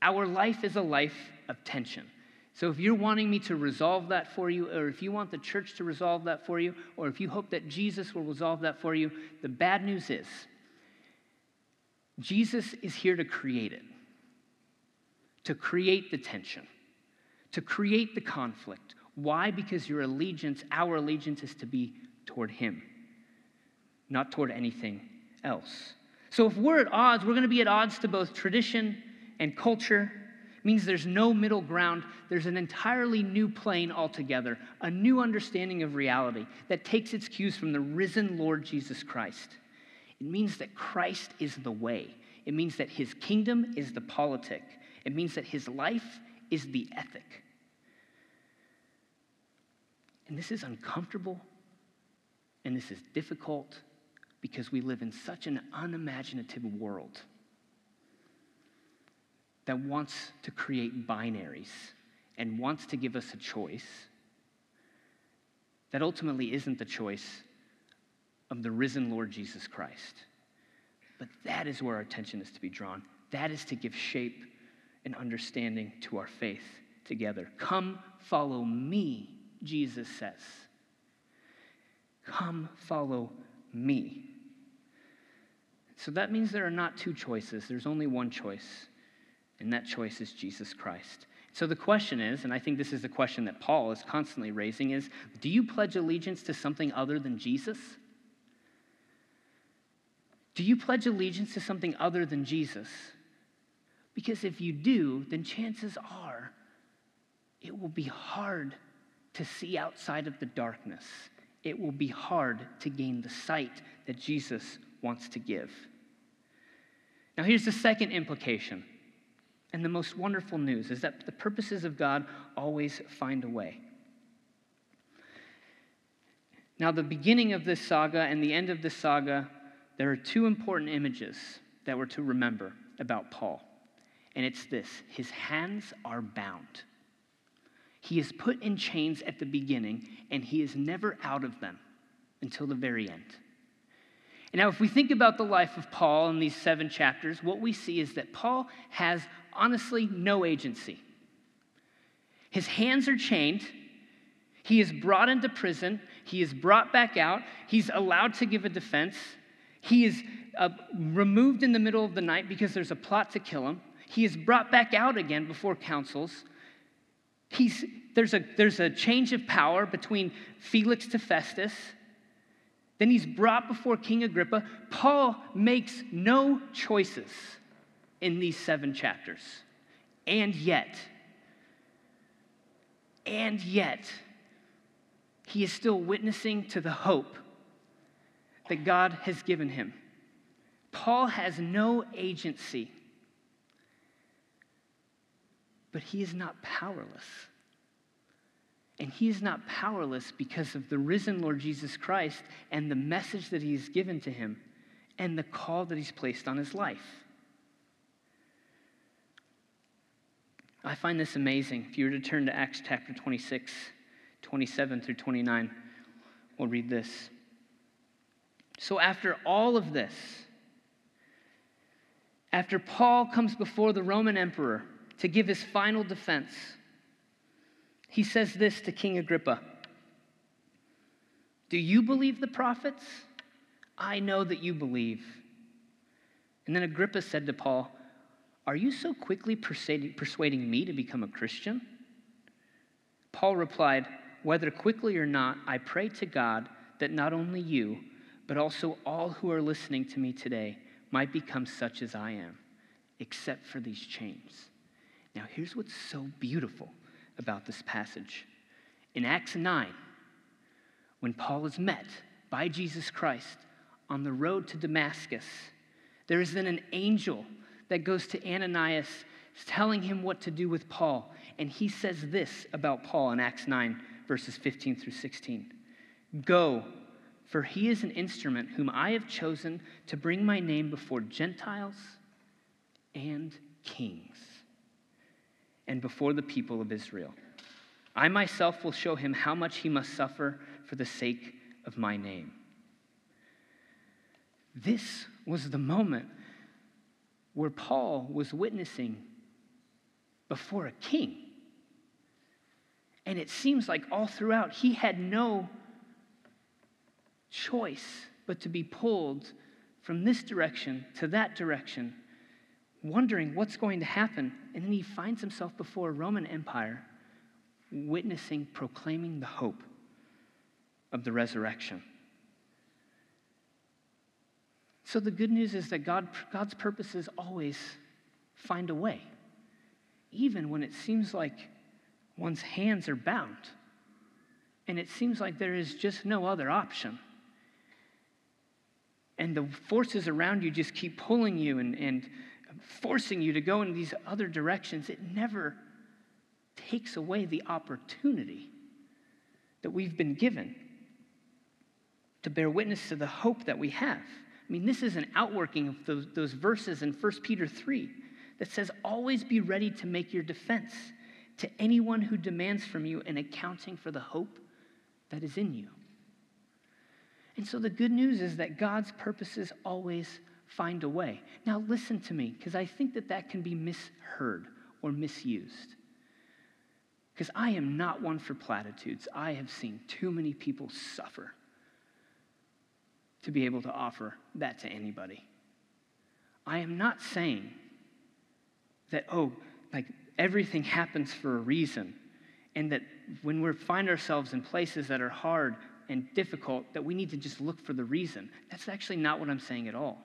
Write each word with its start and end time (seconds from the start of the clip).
Our 0.02 0.26
life 0.26 0.64
is 0.64 0.78
a 0.78 0.82
life 0.82 1.14
of 1.48 1.64
tension. 1.64 2.08
So 2.56 2.72
if 2.72 2.80
you're 2.80 2.96
wanting 2.96 3.30
me 3.30 3.38
to 3.42 3.56
resolve 3.56 4.08
that 4.08 4.34
for 4.34 4.50
you, 4.50 4.68
or 4.72 4.88
if 4.88 5.04
you 5.04 5.12
want 5.12 5.30
the 5.30 5.38
church 5.38 5.76
to 5.78 5.84
resolve 5.84 6.24
that 6.24 6.44
for 6.44 6.60
you, 6.60 6.74
or 6.98 7.08
if 7.08 7.22
you 7.22 7.30
hope 7.30 7.52
that 7.52 7.70
Jesus 7.70 8.16
will 8.16 8.24
resolve 8.24 8.62
that 8.62 8.82
for 8.82 8.96
you, 8.96 9.12
the 9.44 9.50
bad 9.50 9.86
news 9.86 10.10
is 10.10 10.26
Jesus 12.20 12.74
is 12.82 12.96
here 12.96 13.16
to 13.16 13.26
create 13.26 13.74
it, 13.74 13.84
to 15.44 15.54
create 15.54 16.10
the 16.10 16.18
tension, 16.18 16.66
to 17.52 17.62
create 17.62 18.16
the 18.16 18.22
conflict. 18.22 18.96
Why? 19.16 19.52
Because 19.52 19.88
your 19.90 20.02
allegiance, 20.02 20.64
our 20.72 20.96
allegiance, 20.96 21.44
is 21.44 21.54
to 21.56 21.66
be 21.66 21.94
toward 22.26 22.52
Him, 22.52 22.82
not 24.10 24.32
toward 24.32 24.52
anything 24.52 25.02
else. 25.44 25.94
So 26.30 26.48
if 26.48 26.56
we're 26.56 26.80
at 26.80 26.92
odds, 26.94 27.26
we're 27.26 27.34
going 27.34 27.44
to 27.44 27.50
be 27.50 27.62
at 27.62 27.68
odds 27.68 28.00
to 28.00 28.08
both 28.08 28.34
tradition 28.34 29.02
and 29.40 29.58
culture 29.58 30.12
means 30.64 30.86
there's 30.86 31.06
no 31.08 31.34
middle 31.34 31.62
ground. 31.62 32.04
There's 32.30 32.46
an 32.46 32.56
entirely 32.56 33.24
new 33.24 33.50
plane 33.50 33.92
altogether, 33.92 34.58
a 34.82 34.90
new 34.90 35.20
understanding 35.20 35.84
of 35.84 35.96
reality 35.96 36.46
that 36.68 36.86
takes 36.86 37.14
its 37.14 37.28
cues 37.28 37.58
from 37.58 37.74
the 37.74 37.80
risen 37.80 38.38
Lord 38.38 38.64
Jesus 38.64 39.04
Christ. 39.04 39.58
It 40.20 40.28
means 40.28 40.58
that 40.58 40.76
Christ 40.76 41.32
is 41.40 41.56
the 41.56 41.72
way. 41.72 42.16
It 42.46 42.54
means 42.54 42.76
that 42.78 42.90
his 42.90 43.14
kingdom 43.16 43.74
is 43.76 43.92
the 43.92 44.02
politic. 44.02 44.64
It 45.04 45.16
means 45.16 45.36
that 45.36 45.46
his 45.46 45.68
life 45.68 46.20
is 46.52 46.66
the 46.68 46.88
ethic. 46.96 47.42
And 50.28 50.38
this 50.38 50.52
is 50.52 50.64
uncomfortable 50.64 51.40
and 52.64 52.76
this 52.76 52.92
is 52.92 53.00
difficult 53.14 53.80
because 54.42 54.72
we 54.72 54.82
live 54.82 55.02
in 55.02 55.12
such 55.12 55.48
an 55.48 55.62
unimaginative 55.74 56.64
world 56.64 57.20
that 59.66 59.80
wants 59.80 60.32
to 60.44 60.52
create 60.52 61.08
binaries 61.08 61.70
and 62.38 62.60
wants 62.60 62.86
to 62.88 62.98
give 62.98 63.16
us 63.16 63.34
a 63.34 63.38
choice 63.38 63.86
that 65.92 66.02
ultimately 66.02 66.54
isn't 66.54 66.78
the 66.80 66.86
choice 66.86 67.42
of 68.50 68.64
the 68.64 68.72
risen 68.72 69.12
Lord 69.12 69.32
Jesus 69.32 69.68
Christ. 69.68 70.16
But 71.20 71.28
that 71.46 71.68
is 71.68 71.84
where 71.84 71.96
our 71.96 72.02
attention 72.02 72.42
is 72.42 72.52
to 72.52 72.62
be 72.62 72.70
drawn. 72.70 73.04
That 73.32 73.52
is 73.52 73.64
to 73.66 73.76
give 73.76 73.94
shape 73.94 74.38
and 75.06 75.16
understanding 75.16 75.92
to 76.02 76.18
our 76.18 76.28
faith 76.28 76.64
together. 77.06 77.50
Come 77.58 78.00
follow 78.20 78.64
me, 78.64 79.30
Jesus 79.64 80.08
says. 80.08 80.42
Come 82.26 82.70
follow 82.88 83.32
me. 83.74 84.26
So 85.98 86.12
that 86.12 86.32
means 86.32 86.52
there 86.52 86.66
are 86.66 86.72
not 86.72 86.98
two 86.98 87.14
choices, 87.14 87.68
there's 87.68 87.86
only 87.86 88.08
one 88.08 88.30
choice 88.30 88.88
and 89.62 89.72
that 89.72 89.86
choice 89.86 90.20
is 90.20 90.34
Jesus 90.34 90.74
Christ. 90.74 91.28
So 91.54 91.68
the 91.68 91.76
question 91.76 92.20
is, 92.20 92.44
and 92.44 92.54
I 92.54 92.60
think 92.60 92.78
this 92.78 92.94
is 92.94 93.02
the 93.02 93.10
question 93.10 93.46
that 93.46 93.60
Paul 93.60 93.92
is 93.92 94.04
constantly 94.08 94.52
raising, 94.52 94.92
is 94.92 95.10
do 95.40 95.50
you 95.50 95.64
pledge 95.64 95.96
allegiance 95.96 96.42
to 96.44 96.54
something 96.54 96.92
other 96.94 97.20
than 97.20 97.38
Jesus? 97.38 97.78
Do 100.56 100.64
you 100.64 100.76
pledge 100.76 101.06
allegiance 101.06 101.54
to 101.54 101.60
something 101.60 101.96
other 101.98 102.26
than 102.26 102.44
Jesus? 102.44 102.88
Because 104.14 104.44
if 104.44 104.60
you 104.60 104.74
do, 104.74 105.26
then 105.30 105.44
chances 105.44 105.98
are 105.98 106.52
it 107.62 107.78
will 107.78 107.90
be 107.90 108.04
hard 108.04 108.76
to 109.34 109.46
see 109.46 109.78
outside 109.78 110.28
of 110.28 110.40
the 110.40 110.46
darkness. 110.48 111.06
It 111.64 111.80
will 111.80 111.92
be 111.92 112.08
hard 112.08 112.66
to 112.80 112.90
gain 112.90 113.22
the 113.22 113.30
sight 113.30 113.82
that 114.08 114.20
Jesus 114.20 114.80
wants 115.02 115.30
to 115.30 115.40
give. 115.40 115.72
Now, 117.38 117.44
here's 117.44 117.66
the 117.66 117.72
second 117.72 118.12
implication 118.12 118.84
and 119.74 119.86
the 119.86 119.90
most 119.90 120.18
wonderful 120.18 120.58
news 120.58 120.92
is 120.92 121.02
that 121.02 121.26
the 121.26 121.32
purposes 121.32 121.86
of 121.86 121.98
God 121.98 122.26
always 122.58 123.02
find 123.20 123.44
a 123.44 123.50
way. 123.50 123.80
Now, 126.78 126.92
the 126.92 127.04
beginning 127.04 127.54
of 127.54 127.64
this 127.64 127.80
saga 127.80 128.22
and 128.22 128.44
the 128.44 128.54
end 128.54 128.70
of 128.70 128.82
this 128.82 128.96
saga, 128.96 129.48
there 129.98 130.10
are 130.10 130.18
two 130.18 130.46
important 130.46 130.90
images 130.90 131.38
that 131.86 131.98
we're 131.98 132.08
to 132.08 132.24
remember 132.24 132.74
about 133.00 133.30
Paul. 133.32 133.62
And 134.36 134.46
it's 134.46 134.66
this 134.66 134.88
his 135.10 135.30
hands 135.30 135.94
are 136.06 136.22
bound. 136.22 136.84
He 138.00 138.20
is 138.20 138.32
put 138.32 138.62
in 138.64 138.78
chains 138.78 139.22
at 139.22 139.38
the 139.38 139.46
beginning, 139.46 140.08
and 140.32 140.44
he 140.44 140.62
is 140.62 140.76
never 140.76 141.18
out 141.24 141.44
of 141.44 141.60
them 141.60 141.78
until 142.42 142.66
the 142.66 142.76
very 142.76 143.10
end. 143.10 143.36
And 144.52 144.60
now, 144.60 144.68
if 144.68 144.80
we 144.80 144.88
think 144.88 145.12
about 145.12 145.38
the 145.38 145.44
life 145.44 145.78
of 145.78 145.90
Paul 145.92 146.30
in 146.30 146.40
these 146.40 146.56
seven 146.56 146.90
chapters, 146.90 147.42
what 147.44 147.60
we 147.60 147.72
see 147.72 148.00
is 148.00 148.16
that 148.16 148.34
Paul 148.34 148.68
has 148.90 149.22
honestly 149.54 150.10
no 150.12 150.44
agency. 150.44 151.00
His 152.50 152.68
hands 152.68 153.08
are 153.08 153.16
chained. 153.16 153.62
He 154.64 154.82
is 154.82 154.92
brought 154.92 155.30
into 155.30 155.48
prison. 155.48 156.02
He 156.26 156.42
is 156.42 156.54
brought 156.54 156.92
back 156.92 157.18
out. 157.18 157.42
He's 157.68 157.90
allowed 157.94 158.34
to 158.36 158.46
give 158.46 158.66
a 158.66 158.70
defense. 158.70 159.16
He 159.80 160.06
is 160.06 160.22
uh, 160.58 160.70
removed 160.96 161.64
in 161.64 161.72
the 161.72 161.80
middle 161.80 162.04
of 162.04 162.14
the 162.14 162.22
night 162.22 162.50
because 162.50 162.74
there's 162.74 162.92
a 162.92 162.96
plot 162.96 163.32
to 163.32 163.40
kill 163.40 163.68
him. 163.68 163.82
He 164.12 164.26
is 164.26 164.36
brought 164.36 164.70
back 164.72 164.94
out 164.94 165.18
again 165.18 165.46
before 165.48 165.74
councils. 165.74 166.44
He's, 167.48 167.86
there's, 168.14 168.34
a, 168.34 168.44
there's 168.58 168.82
a 168.82 168.90
change 168.90 169.32
of 169.32 169.48
power 169.48 169.86
between 169.86 170.34
Felix 170.60 171.08
to 171.08 171.20
Festus. 171.20 171.72
Then 173.00 173.10
he's 173.10 173.26
brought 173.26 173.70
before 173.70 173.96
King 173.96 174.26
Agrippa. 174.26 174.66
Paul 174.90 175.38
makes 175.56 176.04
no 176.12 176.62
choices 176.74 177.30
in 178.20 178.40
these 178.40 178.58
seven 178.58 178.94
chapters. 178.94 179.40
And 180.28 180.54
yet, 180.56 180.98
and 183.26 183.62
yet, 183.62 184.12
he 185.48 185.64
is 185.64 185.72
still 185.72 186.02
witnessing 186.02 186.66
to 186.66 186.82
the 186.82 186.92
hope 186.92 187.38
that 188.68 188.84
God 188.84 189.18
has 189.22 189.42
given 189.42 189.70
him. 189.70 189.94
Paul 190.92 191.28
has 191.28 191.60
no 191.60 192.04
agency, 192.14 192.92
but 195.92 196.02
he 196.02 196.22
is 196.22 196.34
not 196.34 196.62
powerless. 196.62 197.26
And 199.00 199.12
he 199.12 199.30
is 199.30 199.42
not 199.42 199.66
powerless 199.68 200.32
because 200.38 200.76
of 200.76 200.90
the 200.90 200.98
risen 200.98 201.42
Lord 201.42 201.60
Jesus 201.60 201.98
Christ 201.98 202.44
and 202.72 202.90
the 202.90 202.96
message 202.96 203.50
that 203.50 203.64
he 203.64 203.72
has 203.74 203.90
given 203.90 204.20
to 204.22 204.32
him 204.32 204.58
and 205.18 205.38
the 205.38 205.44
call 205.44 205.86
that 205.86 205.98
he's 205.98 206.12
placed 206.12 206.48
on 206.48 206.58
his 206.58 206.74
life. 206.74 207.22
I 210.84 210.96
find 210.96 211.20
this 211.20 211.36
amazing. 211.36 211.88
If 211.90 211.98
you 211.98 212.06
were 212.06 212.12
to 212.12 212.20
turn 212.20 212.46
to 212.48 212.56
Acts 212.56 212.82
chapter 212.86 213.14
26, 213.14 213.72
27 214.42 215.02
through 215.02 215.14
29, 215.16 215.72
we'll 216.58 216.68
read 216.68 216.90
this. 216.90 217.30
So, 218.80 219.00
after 219.00 219.38
all 219.46 219.78
of 219.78 219.94
this, 219.94 220.14
after 222.52 222.80
Paul 222.80 223.28
comes 223.28 223.56
before 223.56 223.94
the 223.94 224.02
Roman 224.02 224.38
emperor 224.38 224.84
to 225.22 225.28
give 225.28 225.48
his 225.48 225.62
final 225.62 226.04
defense, 226.04 226.50
he 228.10 228.24
says 228.24 228.56
this 228.56 228.82
to 228.82 228.92
King 228.92 229.20
Agrippa 229.20 229.60
Do 231.70 231.78
you 231.78 232.02
believe 232.02 232.42
the 232.42 232.48
prophets? 232.48 233.04
I 234.00 234.20
know 234.20 234.44
that 234.44 234.64
you 234.64 234.74
believe. 234.74 235.24
And 236.66 236.76
then 236.76 236.82
Agrippa 236.82 237.22
said 237.22 237.46
to 237.46 237.54
Paul, 237.54 237.92
Are 238.66 238.76
you 238.76 238.92
so 238.92 239.14
quickly 239.14 239.56
persuading, 239.56 240.70
me 240.70 240.86
to 240.86 240.94
become 240.94 241.22
a 241.22 241.28
Christian? 241.28 241.82
Paul 243.32 243.56
replied, 243.56 244.08
Whether 244.42 244.72
quickly 244.72 245.18
or 245.18 245.28
not, 245.28 245.58
I 245.68 245.78
pray 245.78 246.10
to 246.10 246.26
God 246.26 246.68
that 246.98 247.12
not 247.12 247.32
only 247.32 247.62
you, 247.62 248.00
but 248.48 248.58
also 248.58 248.98
all 249.06 249.30
who 249.30 249.52
are 249.52 249.62
listening 249.62 250.06
to 250.06 250.20
me 250.20 250.34
today 250.34 250.80
might 251.12 251.32
become 251.32 251.68
such 251.68 252.02
as 252.02 252.16
I 252.16 252.32
am, 252.32 252.58
except 253.20 253.68
for 253.68 253.80
these 253.80 254.00
chains. 254.00 254.71
Now, 255.36 255.44
here's 255.50 255.76
what's 255.76 255.94
so 255.94 256.28
beautiful 256.40 256.92
about 257.38 257.66
this 257.66 257.82
passage. 257.86 258.46
In 259.16 259.26
Acts 259.26 259.56
9, 259.56 259.88
when 261.22 261.34
Paul 261.34 261.66
is 261.66 261.80
met 261.80 262.06
by 262.50 262.68
Jesus 262.68 263.10
Christ 263.10 263.58
on 264.10 264.24
the 264.24 264.32
road 264.32 264.68
to 264.70 264.78
Damascus, 264.78 265.46
there 266.28 266.42
is 266.42 266.54
then 266.54 266.68
an 266.68 266.82
angel 266.92 267.46
that 267.90 268.04
goes 268.04 268.28
to 268.28 268.54
Ananias 268.54 269.08
telling 269.66 270.02
him 270.02 270.24
what 270.24 270.42
to 270.42 270.52
do 270.52 270.70
with 270.70 270.88
Paul. 270.90 271.32
And 271.60 271.70
he 271.70 271.88
says 271.88 272.18
this 272.30 272.66
about 272.74 273.04
Paul 273.04 273.32
in 273.32 273.40
Acts 273.40 273.68
9, 273.68 274.02
verses 274.28 274.58
15 274.58 274.96
through 274.96 275.14
16 275.14 275.74
Go, 276.46 276.86
for 277.46 277.62
he 277.62 277.90
is 277.90 278.04
an 278.04 278.12
instrument 278.12 278.70
whom 278.70 278.90
I 278.90 279.12
have 279.12 279.28
chosen 279.28 279.82
to 280.08 280.16
bring 280.16 280.46
my 280.46 280.62
name 280.62 280.90
before 280.90 281.20
Gentiles 281.20 281.96
and 283.14 283.54
kings 283.84 284.51
and 285.92 286.02
before 286.02 286.32
the 286.32 286.42
people 286.42 286.80
of 286.80 286.90
Israel. 286.90 287.34
I 288.16 288.30
myself 288.30 288.86
will 288.86 288.94
show 288.94 289.18
him 289.18 289.34
how 289.34 289.54
much 289.54 289.80
he 289.80 289.90
must 289.90 290.14
suffer 290.14 290.58
for 290.86 290.96
the 290.96 291.06
sake 291.06 291.54
of 291.86 291.98
my 291.98 292.16
name. 292.16 292.54
This 294.74 295.26
was 295.46 295.70
the 295.70 295.78
moment 295.78 296.28
where 297.56 297.70
Paul 297.70 298.26
was 298.32 298.54
witnessing 298.54 299.18
before 300.48 300.88
a 300.88 300.94
king. 300.94 301.36
And 303.26 303.38
it 303.38 303.50
seems 303.50 303.90
like 303.90 304.06
all 304.14 304.28
throughout 304.28 304.72
he 304.72 304.94
had 304.94 305.20
no 305.20 305.68
choice 307.50 308.28
but 308.48 308.62
to 308.62 308.70
be 308.70 308.82
pulled 308.82 309.52
from 310.04 310.24
this 310.24 310.42
direction 310.42 311.06
to 311.20 311.28
that 311.28 311.58
direction, 311.58 312.16
wondering 313.04 313.56
what's 313.56 313.78
going 313.78 314.00
to 314.00 314.06
happen. 314.06 314.54
And 314.74 314.84
then 314.84 314.92
he 314.92 315.02
finds 315.02 315.42
himself 315.42 315.76
before 315.78 316.10
a 316.10 316.14
Roman 316.14 316.46
Empire, 316.46 317.02
witnessing, 317.92 318.68
proclaiming 318.74 319.40
the 319.40 319.46
hope 319.46 319.82
of 321.12 321.24
the 321.24 321.32
resurrection. 321.32 322.02
So 325.04 325.20
the 325.20 325.32
good 325.32 325.52
news 325.52 325.76
is 325.76 325.90
that 325.90 326.00
God, 326.00 326.28
God's 326.54 326.74
purposes 326.74 327.28
always 327.38 327.78
find 328.56 328.90
a 328.90 328.96
way, 328.96 329.22
even 330.32 330.70
when 330.70 330.84
it 330.84 330.94
seems 330.94 331.34
like 331.34 331.68
one's 332.38 332.62
hands 332.62 333.10
are 333.10 333.16
bound 333.16 333.58
and 334.88 335.00
it 335.00 335.10
seems 335.10 335.40
like 335.40 335.58
there 335.58 335.76
is 335.76 335.96
just 335.96 336.26
no 336.26 336.46
other 336.46 336.70
option. 336.70 337.20
And 339.38 339.56
the 339.56 339.66
forces 339.88 340.28
around 340.28 340.64
you 340.64 340.72
just 340.72 340.94
keep 340.94 341.18
pulling 341.18 341.58
you 341.58 341.80
and, 341.80 341.96
and 341.96 342.30
forcing 342.82 343.42
you 343.42 343.54
to 343.54 343.62
go 343.62 343.82
in 343.82 343.94
these 343.94 344.14
other 344.26 344.48
directions. 344.48 345.10
It 345.10 345.20
never 345.34 345.76
takes 346.76 347.18
away 347.18 347.46
the 347.46 347.64
opportunity 347.68 348.70
that 349.82 349.92
we've 349.92 350.18
been 350.18 350.34
given 350.34 350.76
to 352.44 352.50
bear 352.50 352.70
witness 352.70 353.10
to 353.10 353.16
the 353.16 353.28
hope 353.28 353.66
that 353.66 353.78
we 353.78 353.90
have. 353.90 354.18
I 354.18 354.72
mean, 354.72 354.86
this 354.86 355.04
is 355.04 355.16
an 355.16 355.28
outworking 355.36 355.88
of 355.90 356.06
those, 356.06 356.28
those 356.34 356.54
verses 356.54 357.02
in 357.02 357.14
1 357.14 357.32
Peter 357.44 357.68
3 357.68 358.10
that 358.60 358.72
says, 358.72 358.90
Always 359.04 359.44
be 359.44 359.60
ready 359.60 359.92
to 359.92 360.08
make 360.08 360.34
your 360.34 360.44
defense 360.44 360.94
to 361.58 361.70
anyone 361.80 362.22
who 362.22 362.38
demands 362.38 362.86
from 362.86 363.06
you 363.06 363.22
an 363.26 363.38
accounting 363.38 363.98
for 363.98 364.12
the 364.12 364.20
hope 364.20 364.60
that 365.30 365.44
is 365.44 365.58
in 365.58 365.74
you. 365.74 365.88
And 367.58 367.68
so 367.68 367.80
the 367.80 367.90
good 367.90 368.12
news 368.12 368.42
is 368.42 368.58
that 368.58 368.78
God's 368.78 369.12
purposes 369.12 369.72
always 369.86 370.40
find 370.76 371.04
a 371.04 371.10
way. 371.10 371.42
Now, 371.66 371.84
listen 371.88 372.20
to 372.22 372.34
me, 372.34 372.56
because 372.58 372.76
I 372.76 372.86
think 372.86 373.14
that 373.16 373.30
that 373.30 373.50
can 373.50 373.62
be 373.62 373.76
misheard 373.76 374.68
or 375.02 375.12
misused. 375.12 375.96
Because 377.34 377.50
I 377.56 377.72
am 377.72 377.98
not 377.98 378.22
one 378.22 378.40
for 378.40 378.54
platitudes. 378.54 379.28
I 379.34 379.54
have 379.54 379.70
seen 379.70 380.00
too 380.08 380.32
many 380.32 380.54
people 380.54 380.90
suffer 380.90 381.54
to 383.44 383.52
be 383.52 383.66
able 383.66 383.82
to 383.82 383.92
offer 383.92 384.36
that 384.56 384.80
to 384.80 384.88
anybody. 384.88 385.44
I 386.66 386.80
am 386.80 386.98
not 386.98 387.22
saying 387.22 387.72
that, 389.10 389.26
oh, 389.32 389.52
like 389.92 390.06
everything 390.38 390.84
happens 390.84 391.34
for 391.34 391.58
a 391.58 391.60
reason, 391.60 392.14
and 392.76 392.92
that 392.92 393.02
when 393.42 393.62
we 393.62 393.74
find 393.74 394.08
ourselves 394.08 394.54
in 394.54 394.62
places 394.62 395.08
that 395.08 395.22
are 395.22 395.30
hard 395.30 395.76
and 396.08 396.28
difficult, 396.34 396.86
that 396.94 397.04
we 397.04 397.14
need 397.14 397.32
to 397.32 397.38
just 397.38 397.60
look 397.60 397.80
for 397.84 397.94
the 397.94 398.04
reason. 398.04 398.50
That's 398.70 398.88
actually 398.88 399.18
not 399.18 399.40
what 399.40 399.50
I'm 399.50 399.60
saying 399.60 399.88
at 399.88 399.96
all. 399.96 400.20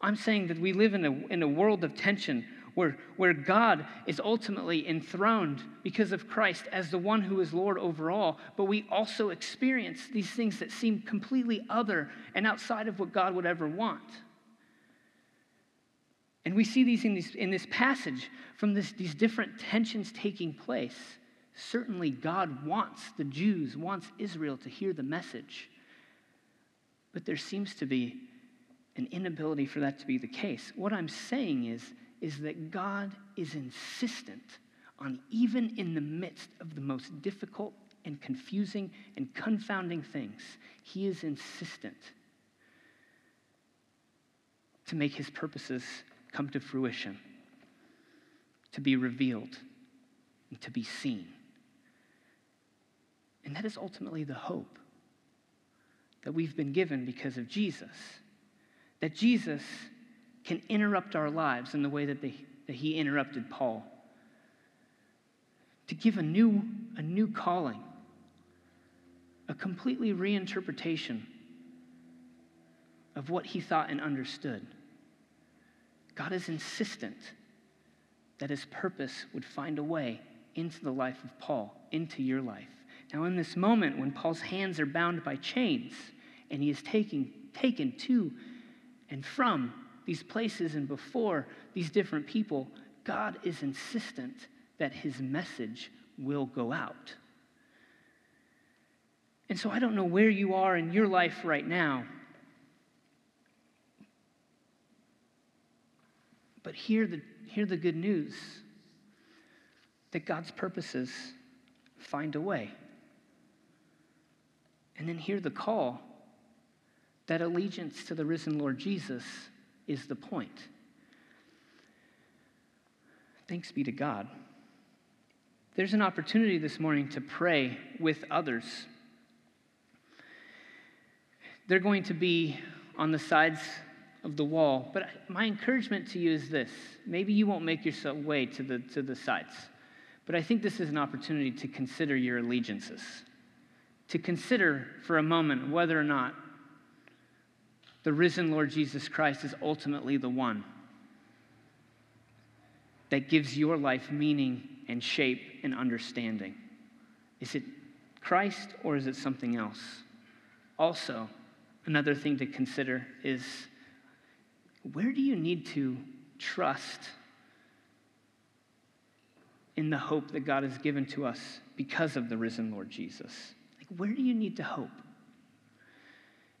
I'm 0.00 0.16
saying 0.16 0.46
that 0.48 0.58
we 0.58 0.72
live 0.72 0.94
in 0.94 1.04
a, 1.04 1.12
in 1.26 1.42
a 1.42 1.48
world 1.48 1.84
of 1.84 1.94
tension 1.94 2.46
where, 2.74 2.96
where 3.16 3.34
God 3.34 3.86
is 4.06 4.20
ultimately 4.20 4.88
enthroned 4.88 5.62
because 5.82 6.12
of 6.12 6.28
Christ 6.28 6.64
as 6.72 6.90
the 6.90 6.98
one 6.98 7.20
who 7.20 7.40
is 7.40 7.52
Lord 7.52 7.78
over 7.78 8.10
all, 8.10 8.38
but 8.56 8.64
we 8.64 8.86
also 8.90 9.30
experience 9.30 10.08
these 10.12 10.30
things 10.30 10.58
that 10.60 10.72
seem 10.72 11.02
completely 11.02 11.64
other 11.68 12.10
and 12.34 12.46
outside 12.46 12.88
of 12.88 12.98
what 12.98 13.12
God 13.12 13.34
would 13.34 13.46
ever 13.46 13.66
want. 13.66 14.00
And 16.44 16.54
we 16.54 16.64
see 16.64 16.84
these 16.84 17.04
in, 17.04 17.14
these, 17.14 17.34
in 17.34 17.50
this 17.50 17.66
passage 17.70 18.30
from 18.56 18.72
this, 18.72 18.92
these 18.92 19.14
different 19.14 19.60
tensions 19.60 20.10
taking 20.12 20.54
place. 20.54 20.96
Certainly, 21.54 22.12
God 22.12 22.64
wants 22.64 23.02
the 23.18 23.24
Jews, 23.24 23.76
wants 23.76 24.06
Israel 24.18 24.56
to 24.58 24.70
hear 24.70 24.94
the 24.94 25.02
message. 25.02 25.68
But 27.12 27.26
there 27.26 27.36
seems 27.36 27.74
to 27.74 27.86
be 27.86 28.29
an 29.00 29.08
inability 29.12 29.64
for 29.64 29.80
that 29.80 29.98
to 29.98 30.06
be 30.06 30.18
the 30.18 30.28
case. 30.28 30.72
What 30.76 30.92
I'm 30.92 31.08
saying 31.08 31.64
is 31.64 31.82
is 32.20 32.38
that 32.40 32.70
God 32.70 33.10
is 33.36 33.54
insistent 33.54 34.42
on, 34.98 35.18
even 35.30 35.72
in 35.78 35.94
the 35.94 36.02
midst 36.02 36.50
of 36.60 36.74
the 36.74 36.80
most 36.82 37.22
difficult 37.22 37.72
and 38.04 38.20
confusing 38.20 38.90
and 39.16 39.32
confounding 39.34 40.02
things, 40.02 40.42
He 40.82 41.06
is 41.06 41.24
insistent 41.24 41.96
to 44.86 44.96
make 44.96 45.14
His 45.14 45.30
purposes 45.30 45.82
come 46.30 46.50
to 46.50 46.60
fruition, 46.60 47.18
to 48.72 48.82
be 48.82 48.96
revealed, 48.96 49.56
and 50.50 50.60
to 50.60 50.70
be 50.70 50.82
seen. 50.82 51.26
And 53.46 53.56
that 53.56 53.64
is 53.64 53.78
ultimately 53.78 54.24
the 54.24 54.34
hope 54.34 54.78
that 56.24 56.32
we've 56.32 56.54
been 56.54 56.72
given 56.72 57.06
because 57.06 57.38
of 57.38 57.48
Jesus. 57.48 57.88
That 59.00 59.14
Jesus 59.14 59.62
can 60.44 60.62
interrupt 60.68 61.16
our 61.16 61.30
lives 61.30 61.74
in 61.74 61.82
the 61.82 61.88
way 61.88 62.06
that, 62.06 62.20
they, 62.20 62.34
that 62.66 62.76
he 62.76 62.96
interrupted 62.96 63.50
Paul. 63.50 63.84
To 65.88 65.94
give 65.94 66.18
a 66.18 66.22
new, 66.22 66.62
a 66.96 67.02
new 67.02 67.28
calling, 67.28 67.82
a 69.48 69.54
completely 69.54 70.12
reinterpretation 70.12 71.22
of 73.16 73.30
what 73.30 73.44
he 73.44 73.60
thought 73.60 73.90
and 73.90 74.00
understood. 74.00 74.66
God 76.14 76.32
is 76.32 76.48
insistent 76.48 77.16
that 78.38 78.50
his 78.50 78.64
purpose 78.70 79.24
would 79.34 79.44
find 79.44 79.78
a 79.78 79.82
way 79.82 80.20
into 80.54 80.82
the 80.82 80.92
life 80.92 81.22
of 81.24 81.38
Paul, 81.38 81.74
into 81.92 82.22
your 82.22 82.40
life. 82.40 82.68
Now, 83.12 83.24
in 83.24 83.36
this 83.36 83.56
moment 83.56 83.98
when 83.98 84.12
Paul's 84.12 84.40
hands 84.40 84.78
are 84.78 84.86
bound 84.86 85.24
by 85.24 85.36
chains 85.36 85.92
and 86.50 86.62
he 86.62 86.70
is 86.70 86.82
taking, 86.82 87.32
taken 87.54 87.92
to 87.98 88.32
and 89.10 89.26
from 89.26 89.72
these 90.06 90.22
places 90.22 90.74
and 90.74 90.88
before 90.88 91.46
these 91.74 91.90
different 91.90 92.26
people, 92.26 92.68
God 93.04 93.38
is 93.42 93.62
insistent 93.62 94.48
that 94.78 94.92
his 94.92 95.20
message 95.20 95.90
will 96.16 96.46
go 96.46 96.72
out. 96.72 97.14
And 99.48 99.58
so 99.58 99.70
I 99.70 99.80
don't 99.80 99.96
know 99.96 100.04
where 100.04 100.28
you 100.28 100.54
are 100.54 100.76
in 100.76 100.92
your 100.92 101.08
life 101.08 101.40
right 101.44 101.66
now. 101.66 102.04
But 106.62 106.74
hear 106.74 107.06
the, 107.06 107.20
hear 107.46 107.66
the 107.66 107.76
good 107.76 107.96
news 107.96 108.34
that 110.12 110.24
God's 110.24 110.50
purposes 110.50 111.10
find 111.98 112.34
a 112.36 112.40
way. 112.40 112.70
And 114.96 115.08
then 115.08 115.18
hear 115.18 115.40
the 115.40 115.50
call 115.50 116.00
that 117.30 117.42
allegiance 117.42 118.02
to 118.02 118.12
the 118.16 118.24
risen 118.24 118.58
Lord 118.58 118.76
Jesus 118.76 119.22
is 119.86 120.08
the 120.08 120.16
point. 120.16 120.66
Thanks 123.46 123.70
be 123.70 123.84
to 123.84 123.92
God. 123.92 124.26
There's 125.76 125.94
an 125.94 126.02
opportunity 126.02 126.58
this 126.58 126.80
morning 126.80 127.08
to 127.10 127.20
pray 127.20 127.78
with 128.00 128.24
others. 128.32 128.64
They're 131.68 131.78
going 131.78 132.02
to 132.02 132.14
be 132.14 132.58
on 132.98 133.12
the 133.12 133.18
sides 133.20 133.60
of 134.24 134.36
the 134.36 134.44
wall, 134.44 134.90
but 134.92 135.08
my 135.28 135.44
encouragement 135.44 136.08
to 136.08 136.18
you 136.18 136.32
is 136.32 136.50
this 136.50 136.72
maybe 137.06 137.32
you 137.32 137.46
won't 137.46 137.64
make 137.64 137.84
your 137.84 138.12
way 138.12 138.44
to 138.46 138.64
the, 138.64 138.80
to 138.92 139.02
the 139.02 139.14
sides, 139.14 139.52
but 140.26 140.34
I 140.34 140.42
think 140.42 140.62
this 140.62 140.80
is 140.80 140.88
an 140.88 140.98
opportunity 140.98 141.52
to 141.52 141.68
consider 141.68 142.16
your 142.16 142.38
allegiances, 142.38 143.02
to 144.08 144.18
consider 144.18 144.88
for 145.06 145.18
a 145.18 145.22
moment 145.22 145.70
whether 145.70 145.96
or 145.96 146.02
not 146.02 146.34
the 148.02 148.12
risen 148.12 148.50
Lord 148.50 148.70
Jesus 148.70 149.08
Christ 149.08 149.44
is 149.44 149.54
ultimately 149.62 150.16
the 150.16 150.28
one 150.28 150.64
that 153.10 153.28
gives 153.28 153.58
your 153.58 153.76
life 153.76 154.10
meaning 154.10 154.62
and 154.88 155.02
shape 155.02 155.42
and 155.62 155.74
understanding. 155.74 156.54
Is 157.40 157.54
it 157.54 157.62
Christ 158.20 158.70
or 158.84 158.96
is 158.96 159.06
it 159.06 159.16
something 159.16 159.56
else? 159.56 159.80
Also, 160.78 161.28
another 161.86 162.14
thing 162.14 162.38
to 162.38 162.46
consider 162.46 163.06
is 163.22 163.42
where 164.92 165.12
do 165.12 165.20
you 165.20 165.36
need 165.36 165.66
to 165.66 165.96
trust 166.38 167.00
in 169.76 169.90
the 169.90 169.98
hope 169.98 170.30
that 170.30 170.40
God 170.40 170.62
has 170.62 170.78
given 170.78 171.04
to 171.06 171.26
us 171.26 171.60
because 171.76 172.16
of 172.16 172.28
the 172.28 172.36
risen 172.36 172.70
Lord 172.70 172.88
Jesus? 172.88 173.54
Like, 173.78 173.88
where 173.98 174.10
do 174.10 174.22
you 174.22 174.34
need 174.34 174.56
to 174.56 174.62
hope? 174.62 174.90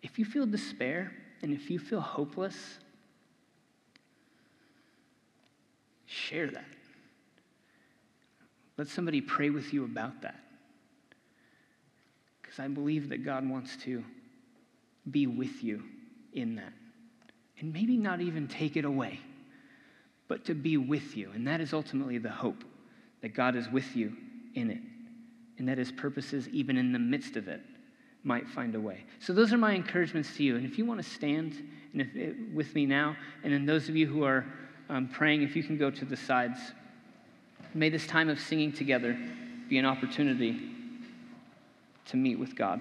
If 0.02 0.18
you 0.18 0.24
feel 0.24 0.46
despair, 0.46 1.12
and 1.42 1.52
if 1.52 1.70
you 1.70 1.78
feel 1.78 2.00
hopeless, 2.00 2.78
share 6.06 6.48
that. 6.48 6.64
Let 8.76 8.88
somebody 8.88 9.20
pray 9.20 9.50
with 9.50 9.72
you 9.72 9.84
about 9.84 10.22
that. 10.22 10.40
Because 12.40 12.58
I 12.58 12.68
believe 12.68 13.08
that 13.10 13.24
God 13.24 13.48
wants 13.48 13.76
to 13.84 14.04
be 15.10 15.26
with 15.26 15.62
you 15.62 15.82
in 16.32 16.56
that. 16.56 16.72
And 17.58 17.72
maybe 17.72 17.96
not 17.96 18.20
even 18.20 18.48
take 18.48 18.76
it 18.76 18.84
away, 18.84 19.20
but 20.28 20.44
to 20.46 20.54
be 20.54 20.76
with 20.76 21.16
you. 21.16 21.30
And 21.34 21.46
that 21.46 21.60
is 21.60 21.72
ultimately 21.72 22.18
the 22.18 22.30
hope 22.30 22.64
that 23.20 23.34
God 23.34 23.54
is 23.54 23.68
with 23.68 23.94
you 23.94 24.16
in 24.54 24.70
it, 24.70 24.80
and 25.58 25.68
that 25.68 25.78
his 25.78 25.92
purposes, 25.92 26.48
even 26.48 26.76
in 26.76 26.92
the 26.92 26.98
midst 26.98 27.36
of 27.36 27.48
it, 27.48 27.60
might 28.24 28.48
find 28.48 28.74
a 28.74 28.80
way. 28.80 29.04
So, 29.18 29.32
those 29.32 29.52
are 29.52 29.58
my 29.58 29.72
encouragements 29.72 30.36
to 30.36 30.42
you. 30.42 30.56
And 30.56 30.66
if 30.66 30.78
you 30.78 30.84
want 30.84 31.02
to 31.02 31.08
stand 31.08 31.68
and 31.92 32.02
it, 32.14 32.36
with 32.54 32.74
me 32.74 32.86
now, 32.86 33.16
and 33.42 33.52
then 33.52 33.66
those 33.66 33.88
of 33.88 33.96
you 33.96 34.06
who 34.06 34.24
are 34.24 34.44
um, 34.88 35.08
praying, 35.08 35.42
if 35.42 35.56
you 35.56 35.62
can 35.62 35.78
go 35.78 35.90
to 35.90 36.04
the 36.04 36.16
sides, 36.16 36.58
may 37.74 37.88
this 37.88 38.06
time 38.06 38.28
of 38.28 38.40
singing 38.40 38.72
together 38.72 39.16
be 39.68 39.78
an 39.78 39.86
opportunity 39.86 40.70
to 42.06 42.16
meet 42.16 42.38
with 42.38 42.56
God. 42.56 42.80